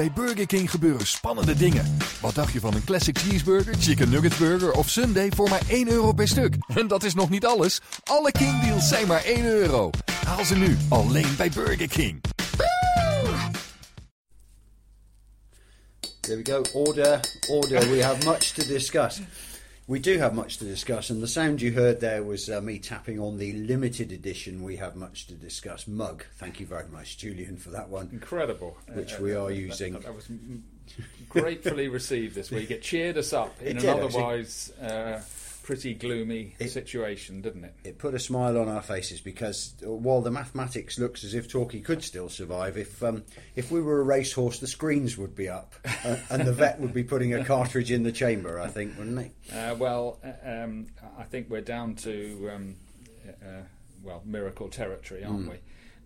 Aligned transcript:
bij 0.00 0.12
Burger 0.12 0.46
King 0.46 0.70
gebeuren 0.70 1.06
spannende 1.06 1.54
dingen. 1.54 1.96
Wat 2.20 2.34
dacht 2.34 2.52
je 2.52 2.60
van 2.60 2.74
een 2.74 2.84
classic 2.84 3.18
cheeseburger, 3.18 3.74
chicken 3.78 4.10
nugget 4.10 4.38
burger 4.38 4.72
of 4.72 4.88
sundae 4.88 5.28
voor 5.34 5.48
maar 5.48 5.62
1 5.68 5.88
euro 5.90 6.12
per 6.12 6.28
stuk? 6.28 6.54
En 6.80 6.88
dat 6.88 7.02
is 7.02 7.14
nog 7.14 7.30
niet 7.30 7.46
alles. 7.46 7.80
Alle 8.04 8.32
King 8.32 8.62
deals 8.62 8.88
zijn 8.88 9.06
maar 9.06 9.24
1 9.24 9.44
euro. 9.44 9.90
Haal 10.26 10.44
ze 10.44 10.56
nu 10.56 10.76
alleen 10.88 11.36
bij 11.36 11.50
Burger 11.50 11.88
King. 11.88 12.20
There 16.20 16.42
we 16.42 16.50
go. 16.50 16.62
Order, 16.72 17.20
order. 17.48 17.90
We 17.90 18.02
have 18.04 18.26
much 18.26 18.52
to 18.54 18.66
discuss. 18.66 19.20
We 19.90 19.98
do 19.98 20.18
have 20.18 20.34
much 20.36 20.58
to 20.58 20.64
discuss, 20.64 21.10
and 21.10 21.20
the 21.20 21.26
sound 21.26 21.60
you 21.60 21.72
heard 21.72 21.98
there 21.98 22.22
was 22.22 22.48
uh, 22.48 22.60
me 22.60 22.78
tapping 22.78 23.18
on 23.18 23.38
the 23.38 23.54
limited 23.54 24.12
edition 24.12 24.62
We 24.62 24.76
Have 24.76 24.94
Much 24.94 25.26
to 25.26 25.34
Discuss 25.34 25.88
mug. 25.88 26.24
Thank 26.36 26.60
you 26.60 26.66
very 26.66 26.86
much, 26.86 27.18
Julian, 27.18 27.56
for 27.56 27.70
that 27.70 27.88
one. 27.88 28.08
Incredible. 28.12 28.78
Which 28.94 29.14
Uh, 29.14 29.22
we 29.22 29.34
uh, 29.34 29.42
are 29.42 29.48
that- 29.48 29.56
using. 29.56 29.94
That, 29.94 30.02
that 30.04 30.14
was 30.14 30.28
gratefully 31.28 31.88
received 31.88 32.36
this 32.36 32.52
week. 32.52 32.70
It 32.70 32.82
cheered 32.82 33.18
us 33.18 33.32
up 33.32 33.60
in 33.60 33.66
It 33.66 33.70
an 33.70 33.96
did, 33.96 34.04
otherwise 34.04 34.70
uh, 34.80 35.22
pretty 35.62 35.94
gloomy 35.94 36.54
situation, 36.66 37.40
didn't 37.40 37.64
it? 37.64 37.74
It 37.84 37.98
put 37.98 38.14
a 38.14 38.18
smile 38.18 38.58
on 38.58 38.68
our 38.68 38.82
faces 38.82 39.20
because 39.20 39.74
uh, 39.86 39.90
while 39.90 40.20
the 40.20 40.30
mathematics 40.30 40.98
looks 40.98 41.24
as 41.24 41.34
if 41.34 41.48
Torquay 41.48 41.80
could 41.80 42.02
still 42.02 42.28
survive, 42.28 42.76
if 42.76 43.02
um, 43.02 43.24
if 43.56 43.70
we 43.70 43.80
were 43.80 44.00
a 44.00 44.04
racehorse, 44.04 44.58
the 44.60 44.66
screens 44.66 45.16
would 45.18 45.34
be 45.34 45.48
up 45.48 45.74
uh, 46.04 46.16
and 46.30 46.46
the 46.46 46.52
vet 46.52 46.80
would 46.80 46.92
be 46.94 47.04
putting 47.04 47.34
a 47.34 47.44
cartridge 47.54 47.90
in 47.90 48.02
the 48.02 48.12
chamber. 48.12 48.60
I 48.60 48.68
think, 48.68 48.96
wouldn't 48.98 49.20
he? 49.20 49.54
Uh, 49.56 49.74
well, 49.76 50.18
uh, 50.24 50.62
um, 50.64 50.86
I 51.18 51.24
think 51.24 51.48
we're 51.50 51.60
down 51.60 51.94
to 51.96 52.50
um, 52.54 52.76
uh, 53.42 53.62
well 54.02 54.22
miracle 54.24 54.68
territory, 54.68 55.24
aren't 55.24 55.46
Mm. 55.46 55.50
we? 55.50 55.56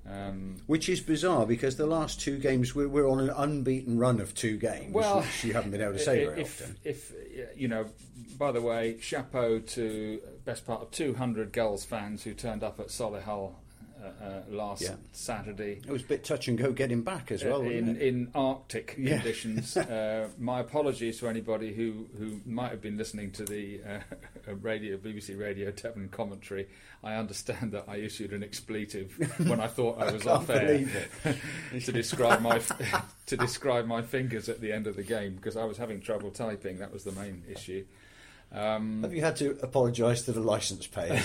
Um, 0.08 0.56
Which 0.66 0.88
is 0.88 1.00
bizarre 1.00 1.46
because 1.46 1.76
the 1.76 1.86
last 1.86 2.20
two 2.20 2.38
games 2.38 2.74
we're, 2.74 2.88
we're 2.88 3.08
on 3.08 3.20
an 3.20 3.30
unbeaten 3.30 3.98
run 3.98 4.20
of 4.20 4.34
two 4.34 4.58
games, 4.58 4.92
Well, 4.92 5.20
which 5.22 5.44
you 5.44 5.54
haven't 5.54 5.70
been 5.70 5.80
able 5.80 5.94
to 5.94 5.98
say 5.98 6.26
very 6.26 6.42
if, 6.42 6.60
often. 6.60 6.76
If 6.84 7.12
you 7.56 7.68
know, 7.68 7.86
by 8.38 8.52
the 8.52 8.60
way, 8.60 8.98
chapeau 9.00 9.60
to 9.60 10.20
best 10.44 10.66
part 10.66 10.82
of 10.82 10.90
200 10.90 11.52
Gulls 11.52 11.84
fans 11.84 12.22
who 12.22 12.34
turned 12.34 12.62
up 12.62 12.78
at 12.80 12.88
Solihull 12.88 13.54
last 14.48 14.82
Yeah. 14.82 14.94
Saturday. 15.12 15.80
It 15.86 15.90
was 15.90 16.02
a 16.02 16.06
bit 16.06 16.24
touch 16.24 16.48
and 16.48 16.56
go 16.58 16.72
getting 16.72 17.02
back 17.02 17.30
as 17.32 17.44
well, 17.44 17.62
Uh, 17.62 17.70
in, 17.70 17.96
in 17.96 18.30
Arctic 18.34 18.94
Yeah. 18.98 19.16
conditions. 19.16 19.76
uh, 19.76 20.28
my 20.38 20.60
apologies 20.60 21.18
to 21.20 21.28
anybody 21.28 21.72
who, 21.74 22.06
who 22.18 22.40
might 22.46 22.70
have 22.70 22.80
been 22.80 22.96
listening 22.96 23.30
to 23.32 23.44
the 23.44 23.80
uh, 23.86 24.52
radio 24.60 24.96
BBC 24.96 25.38
Radio 25.38 25.70
Devon 25.70 26.08
commentary. 26.08 26.68
I 27.02 27.14
understand 27.16 27.72
that 27.72 27.84
I 27.86 27.96
issued 27.96 28.32
an 28.32 28.42
expletive 28.42 29.12
when 29.46 29.60
I 29.60 29.66
thought 29.66 30.00
I 30.00 30.06
I 30.08 30.12
was 30.12 30.22
can't 30.22 30.36
off 30.36 30.50
air 30.50 30.86
to 31.80 31.92
describe 31.92 32.40
my 32.40 32.60
to 33.26 33.36
describe 33.36 33.86
my 33.86 34.00
fingers 34.02 34.48
at 34.48 34.60
the 34.60 34.72
end 34.72 34.86
of 34.86 34.96
the 34.96 35.02
game 35.02 35.34
because 35.36 35.56
I 35.56 35.64
was 35.64 35.76
having 35.76 36.00
trouble 36.00 36.30
typing. 36.30 36.78
That 36.78 36.92
was 36.92 37.04
the 37.04 37.12
main 37.12 37.42
issue. 37.50 37.84
Um, 38.52 39.02
Have 39.02 39.12
you 39.12 39.20
had 39.20 39.36
to 39.36 39.58
apologise 39.62 40.22
to 40.22 40.32
the 40.32 40.40
licence 40.40 40.86
payers? 40.86 41.24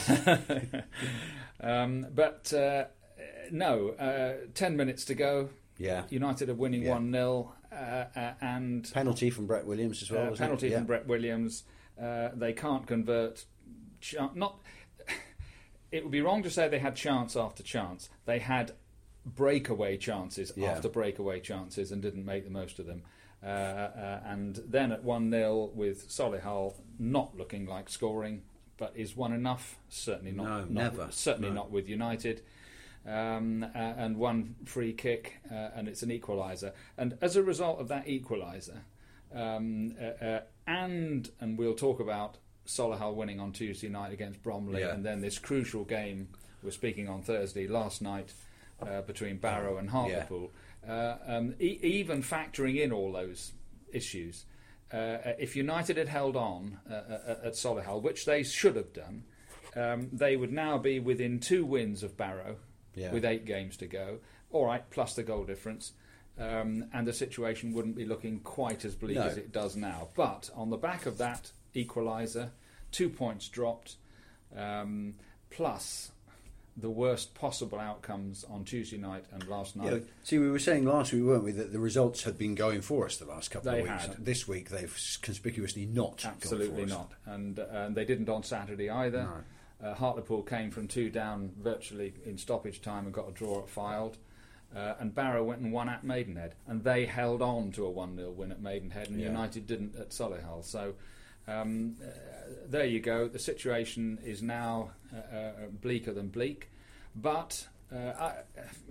Um, 1.61 2.07
but 2.13 2.51
uh, 2.53 2.85
no, 3.51 3.89
uh, 3.89 4.47
ten 4.53 4.75
minutes 4.77 5.05
to 5.05 5.15
go. 5.15 5.49
Yeah. 5.77 6.03
United 6.09 6.49
are 6.49 6.53
winning 6.55 6.83
Yeah. 6.83 6.91
one 6.91 7.11
0 7.11 7.53
uh, 7.71 7.75
uh, 7.75 8.33
and 8.41 8.89
Penalty 8.93 9.29
from 9.29 9.47
Brett 9.47 9.65
Williams 9.65 10.01
as 10.01 10.11
well. 10.11 10.33
Uh, 10.33 10.35
penalty 10.35 10.67
Yeah. 10.69 10.77
from 10.79 10.87
Brett 10.87 11.07
Williams. 11.07 11.63
Uh, 12.01 12.29
they 12.35 12.51
can't 12.53 12.85
convert. 12.85 13.45
Ch- 14.01 14.15
not. 14.35 14.59
It 15.91 16.03
would 16.03 16.11
be 16.11 16.21
wrong 16.21 16.43
to 16.43 16.51
say 16.51 16.67
they 16.69 16.77
had 16.79 16.95
chance 16.95 17.35
after 17.35 17.63
chance. 17.63 18.09
They 18.25 18.37
had 18.39 18.73
breakaway 19.25 19.97
chances 19.97 20.53
Yeah. 20.55 20.71
after 20.73 20.87
breakaway 20.87 21.39
chances 21.39 21.91
and 21.91 21.99
didn't 22.01 22.25
make 22.25 22.43
the 22.43 22.51
most 22.51 22.77
of 22.77 22.85
them. 22.85 23.01
Uh, 23.41 23.45
uh, 23.47 24.21
and 24.25 24.57
then 24.67 24.91
at 24.91 25.03
1 25.03 25.31
0 25.31 25.71
with 25.73 26.07
Solihull 26.09 26.75
not 26.99 27.35
looking 27.37 27.65
like 27.65 27.89
scoring, 27.89 28.43
but 28.79 28.93
is 28.95 29.15
one 29.15 29.33
enough? 29.33 29.77
Certainly 29.89 30.31
not. 30.31 30.45
No, 30.45 30.59
not- 30.61 30.71
never. 30.71 31.07
Certainly 31.11 31.49
No. 31.49 31.55
not 31.55 31.71
with 31.71 31.87
United. 31.87 32.41
Um, 33.05 33.63
uh, 33.63 33.67
and 33.77 34.17
one 34.17 34.55
free 34.65 34.93
kick, 34.93 35.37
uh, 35.49 35.69
and 35.75 35.87
it's 35.87 36.03
an 36.03 36.09
equaliser. 36.09 36.73
And 36.97 37.17
as 37.21 37.35
a 37.37 37.43
result 37.43 37.79
of 37.79 37.87
that 37.87 38.05
equaliser, 38.07 38.79
um, 39.33 39.95
uh, 39.99 40.23
uh, 40.23 40.41
and 40.67 41.29
and 41.39 41.57
we'll 41.57 41.75
talk 41.75 41.99
about 41.99 42.37
Solihull 42.67 43.15
winning 43.15 43.39
on 43.39 43.51
Tuesday 43.53 43.87
night 43.89 44.11
against 44.13 44.43
Bromley, 44.43 44.81
Yeah. 44.81 44.93
and 44.93 45.03
then 45.05 45.21
this 45.21 45.39
crucial 45.39 45.85
game 45.85 46.27
we're 46.61 46.71
speaking 46.71 47.07
on 47.07 47.21
Thursday 47.21 47.67
last 47.67 48.01
night 48.01 48.33
uh, 48.81 49.01
between 49.01 49.37
Barrow 49.37 49.77
and 49.77 49.89
Hartlepool. 49.89 50.51
Uh, 50.87 51.15
um, 51.25 51.55
e- 51.59 51.79
even 51.81 52.21
factoring 52.21 52.79
in 52.81 52.91
all 52.91 53.11
those 53.13 53.53
issues, 53.93 54.45
uh, 54.91 55.17
if 55.37 55.55
United 55.55 55.97
had 55.97 56.07
held 56.07 56.35
on 56.35 56.79
uh, 56.89 56.93
uh, 56.93 57.35
at 57.45 57.53
Solihull, 57.53 58.01
which 58.01 58.25
they 58.25 58.43
should 58.43 58.75
have 58.75 58.91
done, 58.93 59.23
um, 59.75 60.09
they 60.11 60.35
would 60.35 60.51
now 60.51 60.77
be 60.77 60.99
within 60.99 61.39
two 61.39 61.65
wins 61.65 62.03
of 62.03 62.17
Barrow 62.17 62.57
Yeah. 62.95 63.11
with 63.11 63.23
eight 63.25 63.45
games 63.45 63.77
to 63.77 63.87
go. 63.87 64.19
All 64.51 64.65
right, 64.65 64.83
plus 64.89 65.13
the 65.13 65.23
goal 65.23 65.43
difference. 65.45 65.93
Um, 66.37 66.85
and 66.93 67.05
the 67.05 67.11
situation 67.13 67.73
wouldn't 67.73 67.97
be 67.97 68.05
looking 68.05 68.39
quite 68.39 68.85
as 68.85 68.95
bleak 68.95 69.17
No. 69.17 69.23
as 69.23 69.37
it 69.37 69.51
does 69.51 69.75
now. 69.75 70.07
But 70.15 70.49
on 70.55 70.69
the 70.69 70.77
back 70.77 71.05
of 71.05 71.17
that 71.17 71.51
equaliser, 71.75 72.51
two 72.91 73.09
points 73.09 73.49
dropped, 73.49 73.97
um, 74.55 75.15
plus 75.49 76.11
the 76.81 76.89
worst 76.89 77.33
possible 77.35 77.79
outcomes 77.79 78.43
on 78.49 78.63
Tuesday 78.65 78.97
night 78.97 79.25
and 79.31 79.47
last 79.47 79.75
night. 79.75 79.91
Yeah, 79.91 79.99
see, 80.23 80.37
we 80.39 80.49
were 80.49 80.59
saying 80.59 80.85
last 80.85 81.11
week, 81.13 81.23
weren't 81.23 81.43
we, 81.43 81.51
that 81.53 81.71
the 81.71 81.79
results 81.79 82.23
had 82.23 82.37
been 82.37 82.55
going 82.55 82.81
for 82.81 83.05
us 83.05 83.17
the 83.17 83.25
last 83.25 83.51
couple 83.51 83.71
They 83.71 83.81
of 83.81 83.89
weeks. 83.89 84.05
had. 84.05 84.25
This 84.25 84.47
week, 84.47 84.69
they've 84.69 85.17
conspicuously 85.21 85.85
not. 85.85 86.23
gone 86.23 86.33
Absolutely 86.35 86.85
not, 86.85 87.11
and 87.25 87.59
uh, 87.59 87.63
and 87.71 87.95
they 87.95 88.05
didn't 88.05 88.29
on 88.29 88.43
Saturday 88.43 88.89
either. 88.89 89.27
Uh, 89.81 89.93
Hartlepool 89.93 90.43
came 90.43 90.71
from 90.71 90.87
two 90.87 91.09
down 91.09 91.51
virtually 91.61 92.13
in 92.25 92.37
stoppage 92.37 92.81
time 92.81 93.05
and 93.05 93.13
got 93.13 93.29
a 93.29 93.31
draw 93.31 93.59
at 93.59 93.67
Fylde. 93.73 94.15
Uh, 94.75 94.93
and 94.99 95.15
Barrow 95.15 95.43
went 95.43 95.61
and 95.61 95.71
won 95.73 95.89
at 95.89 96.03
Maidenhead, 96.03 96.53
and 96.67 96.83
they 96.83 97.05
held 97.05 97.41
on 97.41 97.71
to 97.71 97.85
a 97.85 97.89
1 97.89 98.15
0 98.17 98.29
win 98.31 98.51
at 98.51 98.61
Maidenhead, 98.61 99.07
and 99.09 99.19
Yeah. 99.19 99.27
United 99.27 99.65
didn't 99.65 99.95
at 99.95 100.09
Solihull. 100.09 100.63
So 100.63 100.93
um, 101.47 101.95
there 102.67 102.85
you 102.85 102.99
go. 102.99 103.27
The 103.27 103.39
situation 103.39 104.19
is 104.23 104.41
now 104.41 104.91
uh, 105.13 105.35
uh, 105.35 105.51
bleaker 105.81 106.13
than 106.13 106.29
bleak. 106.29 106.69
But 107.15 107.67
uh, 107.91 107.95
I, 107.97 108.33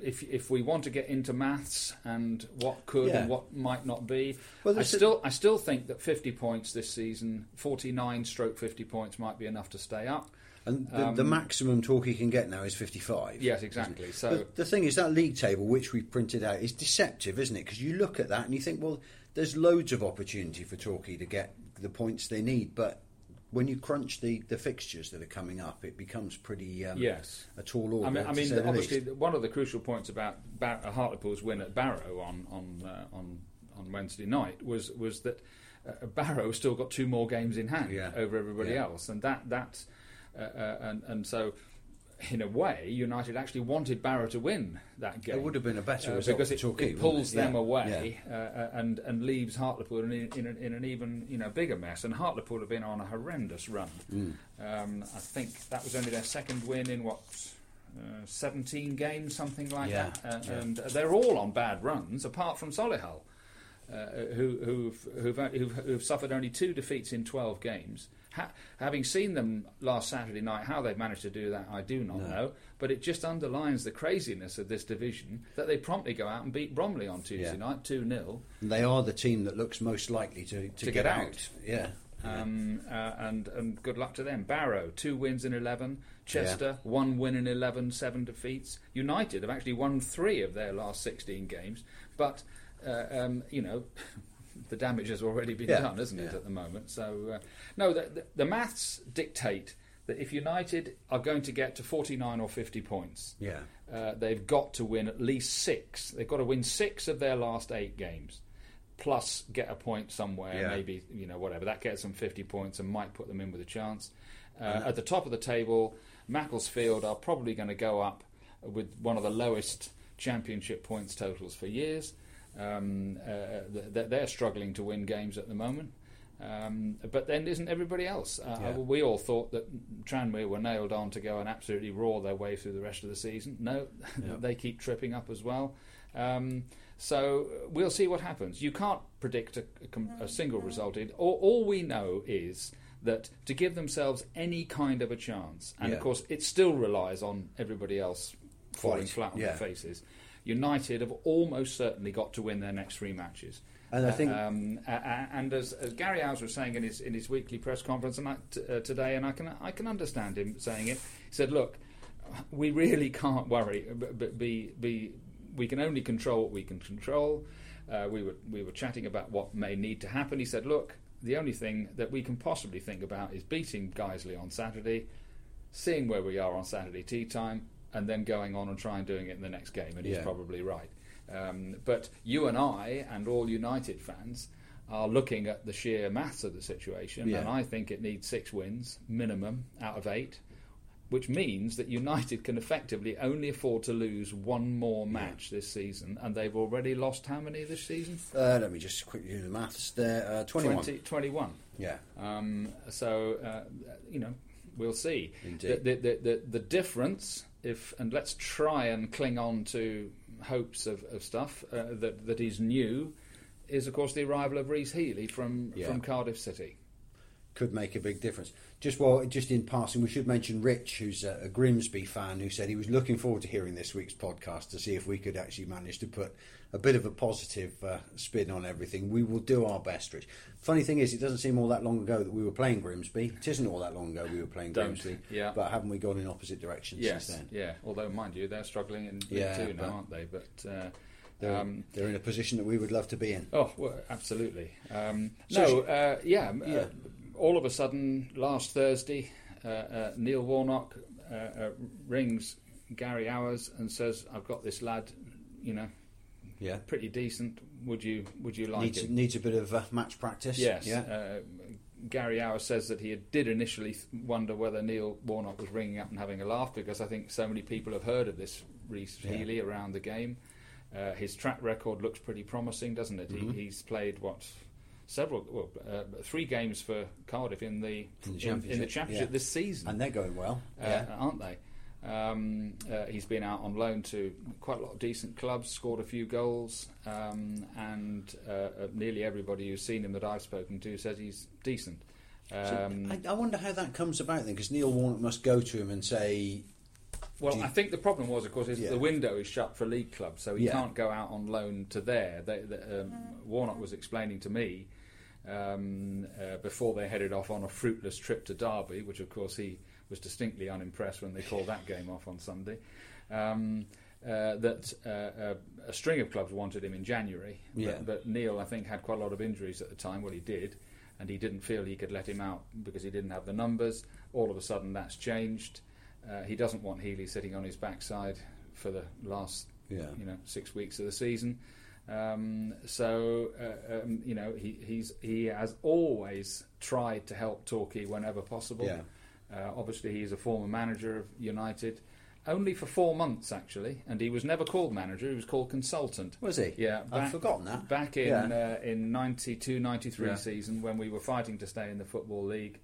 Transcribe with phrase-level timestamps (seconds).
[0.02, 3.20] if, if we want to get into maths and what could Yeah.
[3.20, 6.92] and what might not be, Well, I still I still think that 50 points this
[6.92, 10.30] season, 49 stroke 50 points might be enough to stay up.
[10.66, 13.40] And the, the Um, maximum Torquay can get now is 55.
[13.40, 14.12] Yes, exactly.
[14.12, 17.56] So But the thing is, that league table, which we printed out, is deceptive, isn't
[17.56, 17.64] it?
[17.64, 19.00] Because you look at that and you think, well,
[19.34, 23.00] there's loads of opportunity for Torquay to get the points they need, but
[23.50, 27.46] when you crunch the, the fixtures that are coming up, it becomes pretty um, Yes.
[27.56, 28.06] a tall order.
[28.06, 29.16] I mean, I mean the obviously, least.
[29.16, 33.38] one of the crucial points about Bar- Hartlepool's win at Barrow on on uh, on
[33.78, 35.40] on Wednesday night was was that
[35.88, 38.10] uh, Barrow still got two more games in hand Yeah.
[38.16, 38.84] over everybody Yeah.
[38.84, 39.82] else, and that that
[40.38, 41.54] uh, uh, and and so.
[42.30, 45.36] In a way, United actually wanted Barrow to win that game.
[45.36, 47.36] It would have been a better uh, result because it, Torquay, it pulls it?
[47.36, 51.26] them Yeah, away uh, uh, and and leaves Hartlepool in, in, an, in an even
[51.28, 52.02] you know bigger mess.
[52.02, 53.88] And Hartlepool have been on a horrendous run.
[54.12, 54.32] Mm.
[54.60, 57.20] Um, I think that was only their second win in what
[57.98, 60.34] uh, 17 games, something like Yeah, that.
[60.34, 60.52] Uh, yeah.
[60.60, 63.20] And they're all on bad runs, apart from Solihull,
[63.90, 68.08] who, who've, who've, who've, who've suffered only two defeats in 12 games.
[68.34, 72.04] Ha- having seen them last Saturday night, how they've managed to do that, I do
[72.04, 72.28] not No.
[72.28, 72.52] know.
[72.78, 76.52] But it just underlines the craziness of this division that they promptly go out and
[76.52, 77.56] beat Bromley on Tuesday Yeah.
[77.56, 78.42] night, 2 0.
[78.60, 81.20] And they are the team that looks most likely to, to, To get, get out.
[81.26, 81.48] out.
[81.66, 81.90] Yeah.
[82.24, 84.42] Um, uh, and and good luck to them.
[84.42, 85.98] Barrow two wins in eleven.
[86.26, 88.80] Chester one win in 11, seven defeats.
[88.92, 91.84] United have actually won three of their last sixteen games.
[92.16, 92.42] But
[92.86, 93.84] uh, um, you know,
[94.68, 96.36] the damage has already been Yeah, done, isn't it, yeah.
[96.36, 96.90] at the moment?
[96.90, 97.38] So, uh,
[97.76, 99.74] no, the, the, the maths dictate
[100.06, 103.60] that if United are going to get to 49 or 50 points, Yeah.
[103.92, 106.10] uh, they've got to win at least six.
[106.12, 108.40] They've got to win six of their last eight games,
[108.96, 110.68] plus get a point somewhere, Yeah.
[110.68, 113.60] maybe you know whatever that gets them 50 points and might put them in with
[113.60, 114.10] a chance.
[114.60, 115.94] Uh, at the top of the table,
[116.26, 118.24] Macclesfield are probably going to go up
[118.62, 122.12] with one of the lowest championship points totals for years.
[122.58, 123.60] Um, uh,
[123.94, 125.92] th- they're struggling to win games at the moment.
[126.40, 128.38] Um, but then isn't everybody else?
[128.38, 128.70] Uh, Yeah.
[128.78, 129.66] We all thought that
[130.04, 133.08] Tranmere were nailed on to go and absolutely roar their way through the rest of
[133.10, 133.56] the season.
[133.60, 135.74] No, they keep tripping up as well.
[136.14, 136.64] Um,
[136.96, 138.60] so we'll see what happens.
[138.62, 140.96] You can't predict a, a com- a single result.
[140.96, 142.72] It- All, all we know is
[143.02, 147.22] that to give themselves any kind of a chance, and of course it still relies
[147.22, 148.34] on everybody else
[148.72, 149.46] falling Fight, flat on yeah.
[149.48, 150.02] their faces.
[150.48, 153.60] United have almost certainly got to win their next three matches.
[153.92, 157.28] And I think- um, and as, as Gary Owers was saying in his in his
[157.30, 160.58] weekly press conference and I, t- uh, today, and I can I can understand him
[160.58, 160.96] saying it.
[160.98, 161.78] He said, "Look,
[162.50, 163.86] we really can't worry.
[163.94, 165.12] But be be
[165.56, 167.44] we can only control what we can control."
[167.90, 170.38] Uh, we were we were chatting about what may need to happen.
[170.38, 174.38] He said, "Look, the only thing that we can possibly think about is beating Guiseley
[174.38, 175.06] on Saturday,
[175.72, 179.28] seeing where we are on Saturday tea time, and then going on and trying doing
[179.28, 180.22] it in the next game." And he's Yeah.
[180.22, 180.90] probably right.
[181.30, 184.48] Um, but you and I and all United fans
[184.90, 187.40] are looking at the sheer maths of the situation, Yeah.
[187.40, 190.40] and I think it needs six wins minimum out of eight,
[191.10, 196.18] which means that United can effectively only afford to lose one more match this season,
[196.22, 198.18] and they've already lost how many this season?
[198.34, 200.26] Uh, let me just quickly do the maths there.
[200.26, 200.82] Uh, 21.
[200.82, 201.50] 20, 21.
[201.78, 201.98] Yeah.
[202.18, 203.64] Um, so uh,
[204.10, 204.32] you know,
[204.78, 205.32] we'll see.
[205.44, 205.84] Indeed.
[205.84, 210.10] The, the, the, the difference, if and let's try and cling on to
[210.42, 213.12] hopes of, of stuff uh, that that is new,
[213.68, 215.86] is of course the arrival of Rhys Healey from Yeah.
[215.88, 216.76] from Cardiff City.
[217.54, 218.52] could make a big difference.
[218.80, 222.50] Just well, just in passing, we should mention Rich, who's a, a Grimsby fan, who
[222.50, 225.36] said he was looking forward to hearing this week's podcast to see if we could
[225.36, 226.34] actually manage to put
[226.72, 229.08] a bit of a positive uh, spin on everything.
[229.10, 230.28] We will do our best, Rich.
[230.60, 233.32] Funny thing is, it doesn't seem all that long ago that we were playing Grimsby.
[233.38, 235.18] It isn't all that long ago we were playing Don't, Grimsby.
[235.30, 235.52] yeah.
[235.54, 237.48] But haven't we gone in opposite directions Yes, since then?
[237.50, 237.72] yeah.
[237.84, 240.24] Although, mind you, they're struggling in League Yeah, Two now, aren't they?
[240.24, 240.90] But uh,
[241.40, 243.46] They're, um, they're in a position that we would love to be in.
[243.52, 244.72] Oh, well, absolutely.
[244.90, 246.76] Um, So no, uh, yeah, Yeah.
[246.76, 246.86] Uh,
[247.34, 249.30] all of a sudden, last Thursday,
[249.64, 250.96] uh, uh, Neil Warnock
[251.30, 251.70] uh, uh,
[252.08, 252.56] rings
[252.96, 255.12] Gary Owers and says, "I've got this lad,
[255.62, 255.88] you know,
[256.60, 256.78] Yeah.
[256.86, 257.60] pretty decent.
[257.86, 260.58] Would you would you like Needs, him?" needs a bit of uh, match practice.
[260.58, 260.86] Yes.
[260.86, 261.00] Yeah.
[261.00, 261.38] Uh,
[262.08, 266.18] Gary Owers says that he did initially wonder whether Neil Warnock was ringing up and
[266.18, 269.32] having a laugh because I think so many people have heard of this Rhys Yeah.
[269.32, 270.36] Healey around the game.
[270.96, 273.30] Uh, his track record looks pretty promising, doesn't it?
[273.30, 273.50] Mm-hmm.
[273.50, 274.46] He, he's played what
[275.06, 278.88] several, well, uh, three games for Cardiff in the In the in, in the Championship,
[278.90, 279.32] championship yeah.
[279.32, 280.62] this season And they're going well.
[280.80, 281.06] uh, yeah.
[281.18, 281.58] aren't they?
[282.04, 285.98] Um, uh, he's been out on loan to quite a lot of decent clubs, scored
[286.00, 290.78] a few goals, um, and uh, uh, nearly everybody who's seen him that I've spoken
[290.80, 292.00] to says he's decent.
[292.50, 295.60] So Um, I, I wonder how that comes about then, because Neil Warnock must go
[295.60, 296.62] to him and say,
[297.40, 298.90] well, you- I think the problem was, of course, is Yeah.
[298.90, 300.72] the window is shut for league clubs, so he Yeah.
[300.72, 302.42] can't go out on loan to there.
[302.46, 303.12] They, the, um,
[303.44, 304.86] Warnock was explaining to me
[305.48, 309.56] um, uh, before they headed off on a fruitless trip to Derby, which of course
[309.56, 309.78] he
[310.10, 312.78] was distinctly unimpressed when they called that game off on Sunday.
[313.30, 313.86] Um,
[314.24, 315.54] uh, that uh, uh,
[315.86, 317.98] a string of clubs wanted him in January, but, Yeah.
[318.04, 320.22] but Neil, I think, had quite a lot of injuries at the time.
[320.22, 320.76] Well, he did,
[321.20, 324.04] and he didn't feel he could let him out because he didn't have the numbers.
[324.32, 325.80] All of a sudden, that's changed.
[326.28, 328.38] Uh, he doesn't want Healey sitting on his backside
[328.74, 330.06] for the last Yeah.
[330.18, 331.58] you know six weeks of the season.
[332.08, 338.04] Um, so uh, um, you know he he's he has always tried to help Torquay
[338.06, 338.86] whenever possible.
[338.86, 339.00] Yeah.
[339.54, 342.00] Uh, obviously, he's a former manager of United,
[342.46, 345.28] only for four months actually, and he was never called manager.
[345.30, 346.36] He was called consultant.
[346.40, 346.74] Was he?
[346.76, 347.88] Yeah, I've forgotten that.
[347.88, 348.76] Back in Yeah.
[348.80, 350.34] uh, in 92-93 Yeah.
[350.36, 352.78] season when we were fighting to stay in the football league,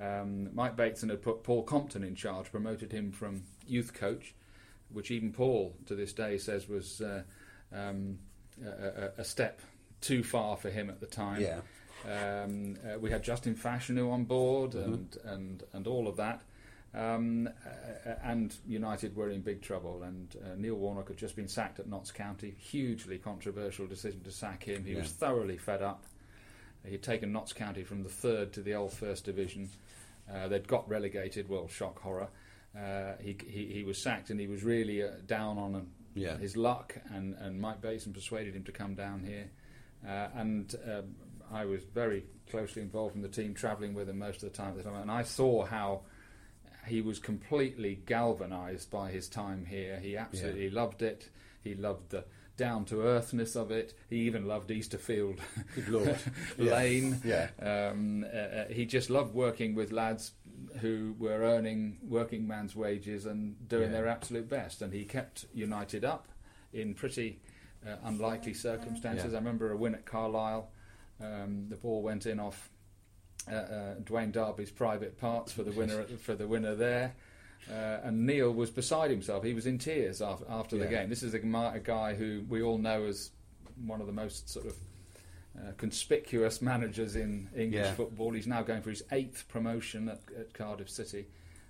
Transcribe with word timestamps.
um, 0.00 0.54
Mike 0.54 0.76
Bateson 0.76 1.08
had 1.08 1.22
put 1.22 1.42
Paul 1.42 1.62
Compton 1.62 2.02
in 2.02 2.14
charge, 2.14 2.50
promoted 2.50 2.92
him 2.92 3.12
from 3.12 3.42
youth 3.66 3.94
coach, 3.94 4.34
which 4.90 5.10
even 5.10 5.32
Paul 5.32 5.74
to 5.86 5.94
this 5.94 6.12
day 6.12 6.36
says 6.38 6.68
was 6.68 7.00
uh, 7.00 7.22
um, 7.72 8.18
a, 8.64 8.68
a, 8.68 9.10
a 9.18 9.24
step 9.24 9.60
too 10.00 10.22
far 10.22 10.56
for 10.56 10.68
him 10.70 10.88
at 10.90 11.00
the 11.00 11.06
time. 11.06 11.40
Yeah. 11.40 11.60
Um, 12.04 12.76
uh, 12.84 12.98
we 12.98 13.10
had 13.10 13.22
Justin 13.22 13.54
Fashanu 13.54 14.10
on 14.12 14.24
board 14.24 14.72
Mm-hmm. 14.72 14.92
and, 14.92 15.16
and, 15.24 15.62
and 15.72 15.86
all 15.86 16.06
of 16.08 16.16
that. 16.16 16.42
Um, 16.94 17.48
uh, 17.66 18.10
and 18.22 18.54
United 18.66 19.14
were 19.16 19.30
in 19.30 19.40
big 19.42 19.60
trouble. 19.62 20.02
And 20.02 20.34
uh, 20.44 20.54
Neil 20.56 20.74
Warnock 20.76 21.08
had 21.08 21.16
just 21.16 21.36
been 21.36 21.48
sacked 21.48 21.78
at 21.80 21.88
Notts 21.88 22.10
County. 22.12 22.54
Hugely 22.58 23.18
controversial 23.18 23.86
decision 23.86 24.20
to 24.22 24.30
sack 24.30 24.64
him. 24.64 24.84
He 24.84 24.92
Yeah. 24.92 25.00
was 25.00 25.10
thoroughly 25.10 25.58
fed 25.58 25.82
up. 25.82 26.04
He'd 26.84 27.02
taken 27.02 27.32
Notts 27.32 27.52
County 27.52 27.82
from 27.82 28.02
the 28.02 28.08
third 28.08 28.52
to 28.54 28.62
the 28.62 28.74
old 28.74 28.92
First 28.92 29.24
Division. 29.24 29.68
Uh, 30.32 30.48
they'd 30.48 30.68
got 30.68 30.88
relegated. 30.88 31.48
Well, 31.48 31.66
shock 31.68 32.00
horror. 32.00 32.28
Uh, 32.76 33.14
he, 33.20 33.36
he 33.48 33.66
he 33.66 33.84
was 33.84 34.02
sacked, 34.02 34.30
and 34.30 34.38
he 34.38 34.46
was 34.46 34.62
really 34.62 35.02
uh, 35.02 35.08
down 35.26 35.56
on 35.58 35.88
yeah. 36.14 36.36
his 36.36 36.56
luck, 36.56 36.94
and, 37.10 37.34
and 37.34 37.60
Mike 37.60 37.80
Bateson 37.80 38.12
persuaded 38.12 38.54
him 38.54 38.64
to 38.64 38.72
come 38.72 38.94
down 38.94 39.24
here. 39.24 39.50
Uh, 40.06 40.28
and 40.34 40.74
um, 40.84 41.14
I 41.52 41.64
was 41.64 41.82
very 41.84 42.24
closely 42.50 42.82
involved 42.82 43.16
in 43.16 43.22
the 43.22 43.28
team, 43.28 43.54
travelling 43.54 43.94
with 43.94 44.08
him 44.08 44.18
most 44.18 44.42
of 44.42 44.52
the 44.52 44.56
time 44.56 44.70
at 44.70 44.76
the 44.78 44.82
time, 44.82 44.94
and 44.94 45.10
I 45.10 45.22
saw 45.22 45.64
how 45.64 46.02
he 46.86 47.02
was 47.02 47.18
completely 47.18 48.00
galvanised 48.06 48.90
by 48.90 49.10
his 49.10 49.28
time 49.28 49.66
here. 49.66 49.98
He 50.00 50.16
absolutely 50.16 50.68
yeah. 50.68 50.80
loved 50.80 51.02
it. 51.02 51.28
He 51.62 51.74
loved 51.74 52.10
the 52.10 52.24
down 52.56 52.84
to 52.86 53.02
earthness 53.02 53.54
of 53.54 53.70
it. 53.70 53.94
He 54.08 54.20
even 54.20 54.46
loved 54.46 54.70
Easterfield 54.70 55.40
Good 55.74 55.88
Lord 55.88 56.18
Lane. 56.58 57.20
Yeah. 57.24 57.48
Um, 57.60 58.24
uh, 58.24 58.36
uh, 58.36 58.68
he 58.68 58.86
just 58.86 59.10
loved 59.10 59.34
working 59.34 59.74
with 59.74 59.92
lads 59.92 60.32
who 60.80 61.14
were 61.18 61.42
earning 61.42 61.98
working 62.02 62.46
man's 62.46 62.74
wages 62.74 63.26
and 63.26 63.68
doing 63.68 63.90
yeah. 63.90 63.98
their 63.98 64.08
absolute 64.08 64.48
best. 64.48 64.82
And 64.82 64.92
he 64.92 65.04
kept 65.04 65.46
United 65.52 66.04
up 66.04 66.28
in 66.72 66.94
pretty 66.94 67.40
uh, 67.86 67.96
unlikely 68.04 68.54
circumstances. 68.54 69.32
Yeah. 69.32 69.38
I 69.38 69.40
remember 69.40 69.70
a 69.70 69.76
win 69.76 69.94
at 69.94 70.06
Carlisle. 70.06 70.70
Um, 71.20 71.66
the 71.68 71.76
ball 71.76 72.02
went 72.02 72.26
in 72.26 72.38
off 72.38 72.70
uh, 73.50 73.54
uh, 73.54 73.94
Duane 74.04 74.32
Darby's 74.32 74.70
private 74.70 75.18
parts 75.18 75.52
for 75.52 75.62
the 75.62 75.72
winner 75.72 76.04
for 76.22 76.34
the 76.34 76.46
winner 76.46 76.74
there. 76.74 77.14
Uh, 77.70 77.98
and 78.04 78.26
Neil 78.26 78.52
was 78.52 78.70
beside 78.70 79.10
himself. 79.10 79.42
He 79.42 79.54
was 79.54 79.66
in 79.66 79.78
tears 79.78 80.22
after, 80.22 80.44
after 80.48 80.76
yeah. 80.76 80.84
the 80.84 80.88
game. 80.88 81.08
This 81.08 81.24
is 81.24 81.34
a, 81.34 81.38
a, 81.38 81.80
guy 81.80 82.14
who 82.14 82.44
we 82.48 82.62
all 82.62 82.78
know 82.78 83.06
as 83.06 83.32
one 83.84 84.00
of 84.00 84.06
the 84.06 84.12
most 84.12 84.48
sort 84.48 84.66
of 84.66 84.76
uh, 85.58 85.72
conspicuous 85.76 86.62
managers 86.62 87.16
in 87.16 87.48
English 87.56 87.86
yeah. 87.86 87.94
football. 87.94 88.32
He's 88.32 88.46
now 88.46 88.62
going 88.62 88.82
for 88.82 88.90
his 88.90 89.02
eighth 89.10 89.48
promotion 89.48 90.08
at, 90.08 90.20
at, 90.38 90.54
Cardiff 90.54 90.88
City, 90.88 91.26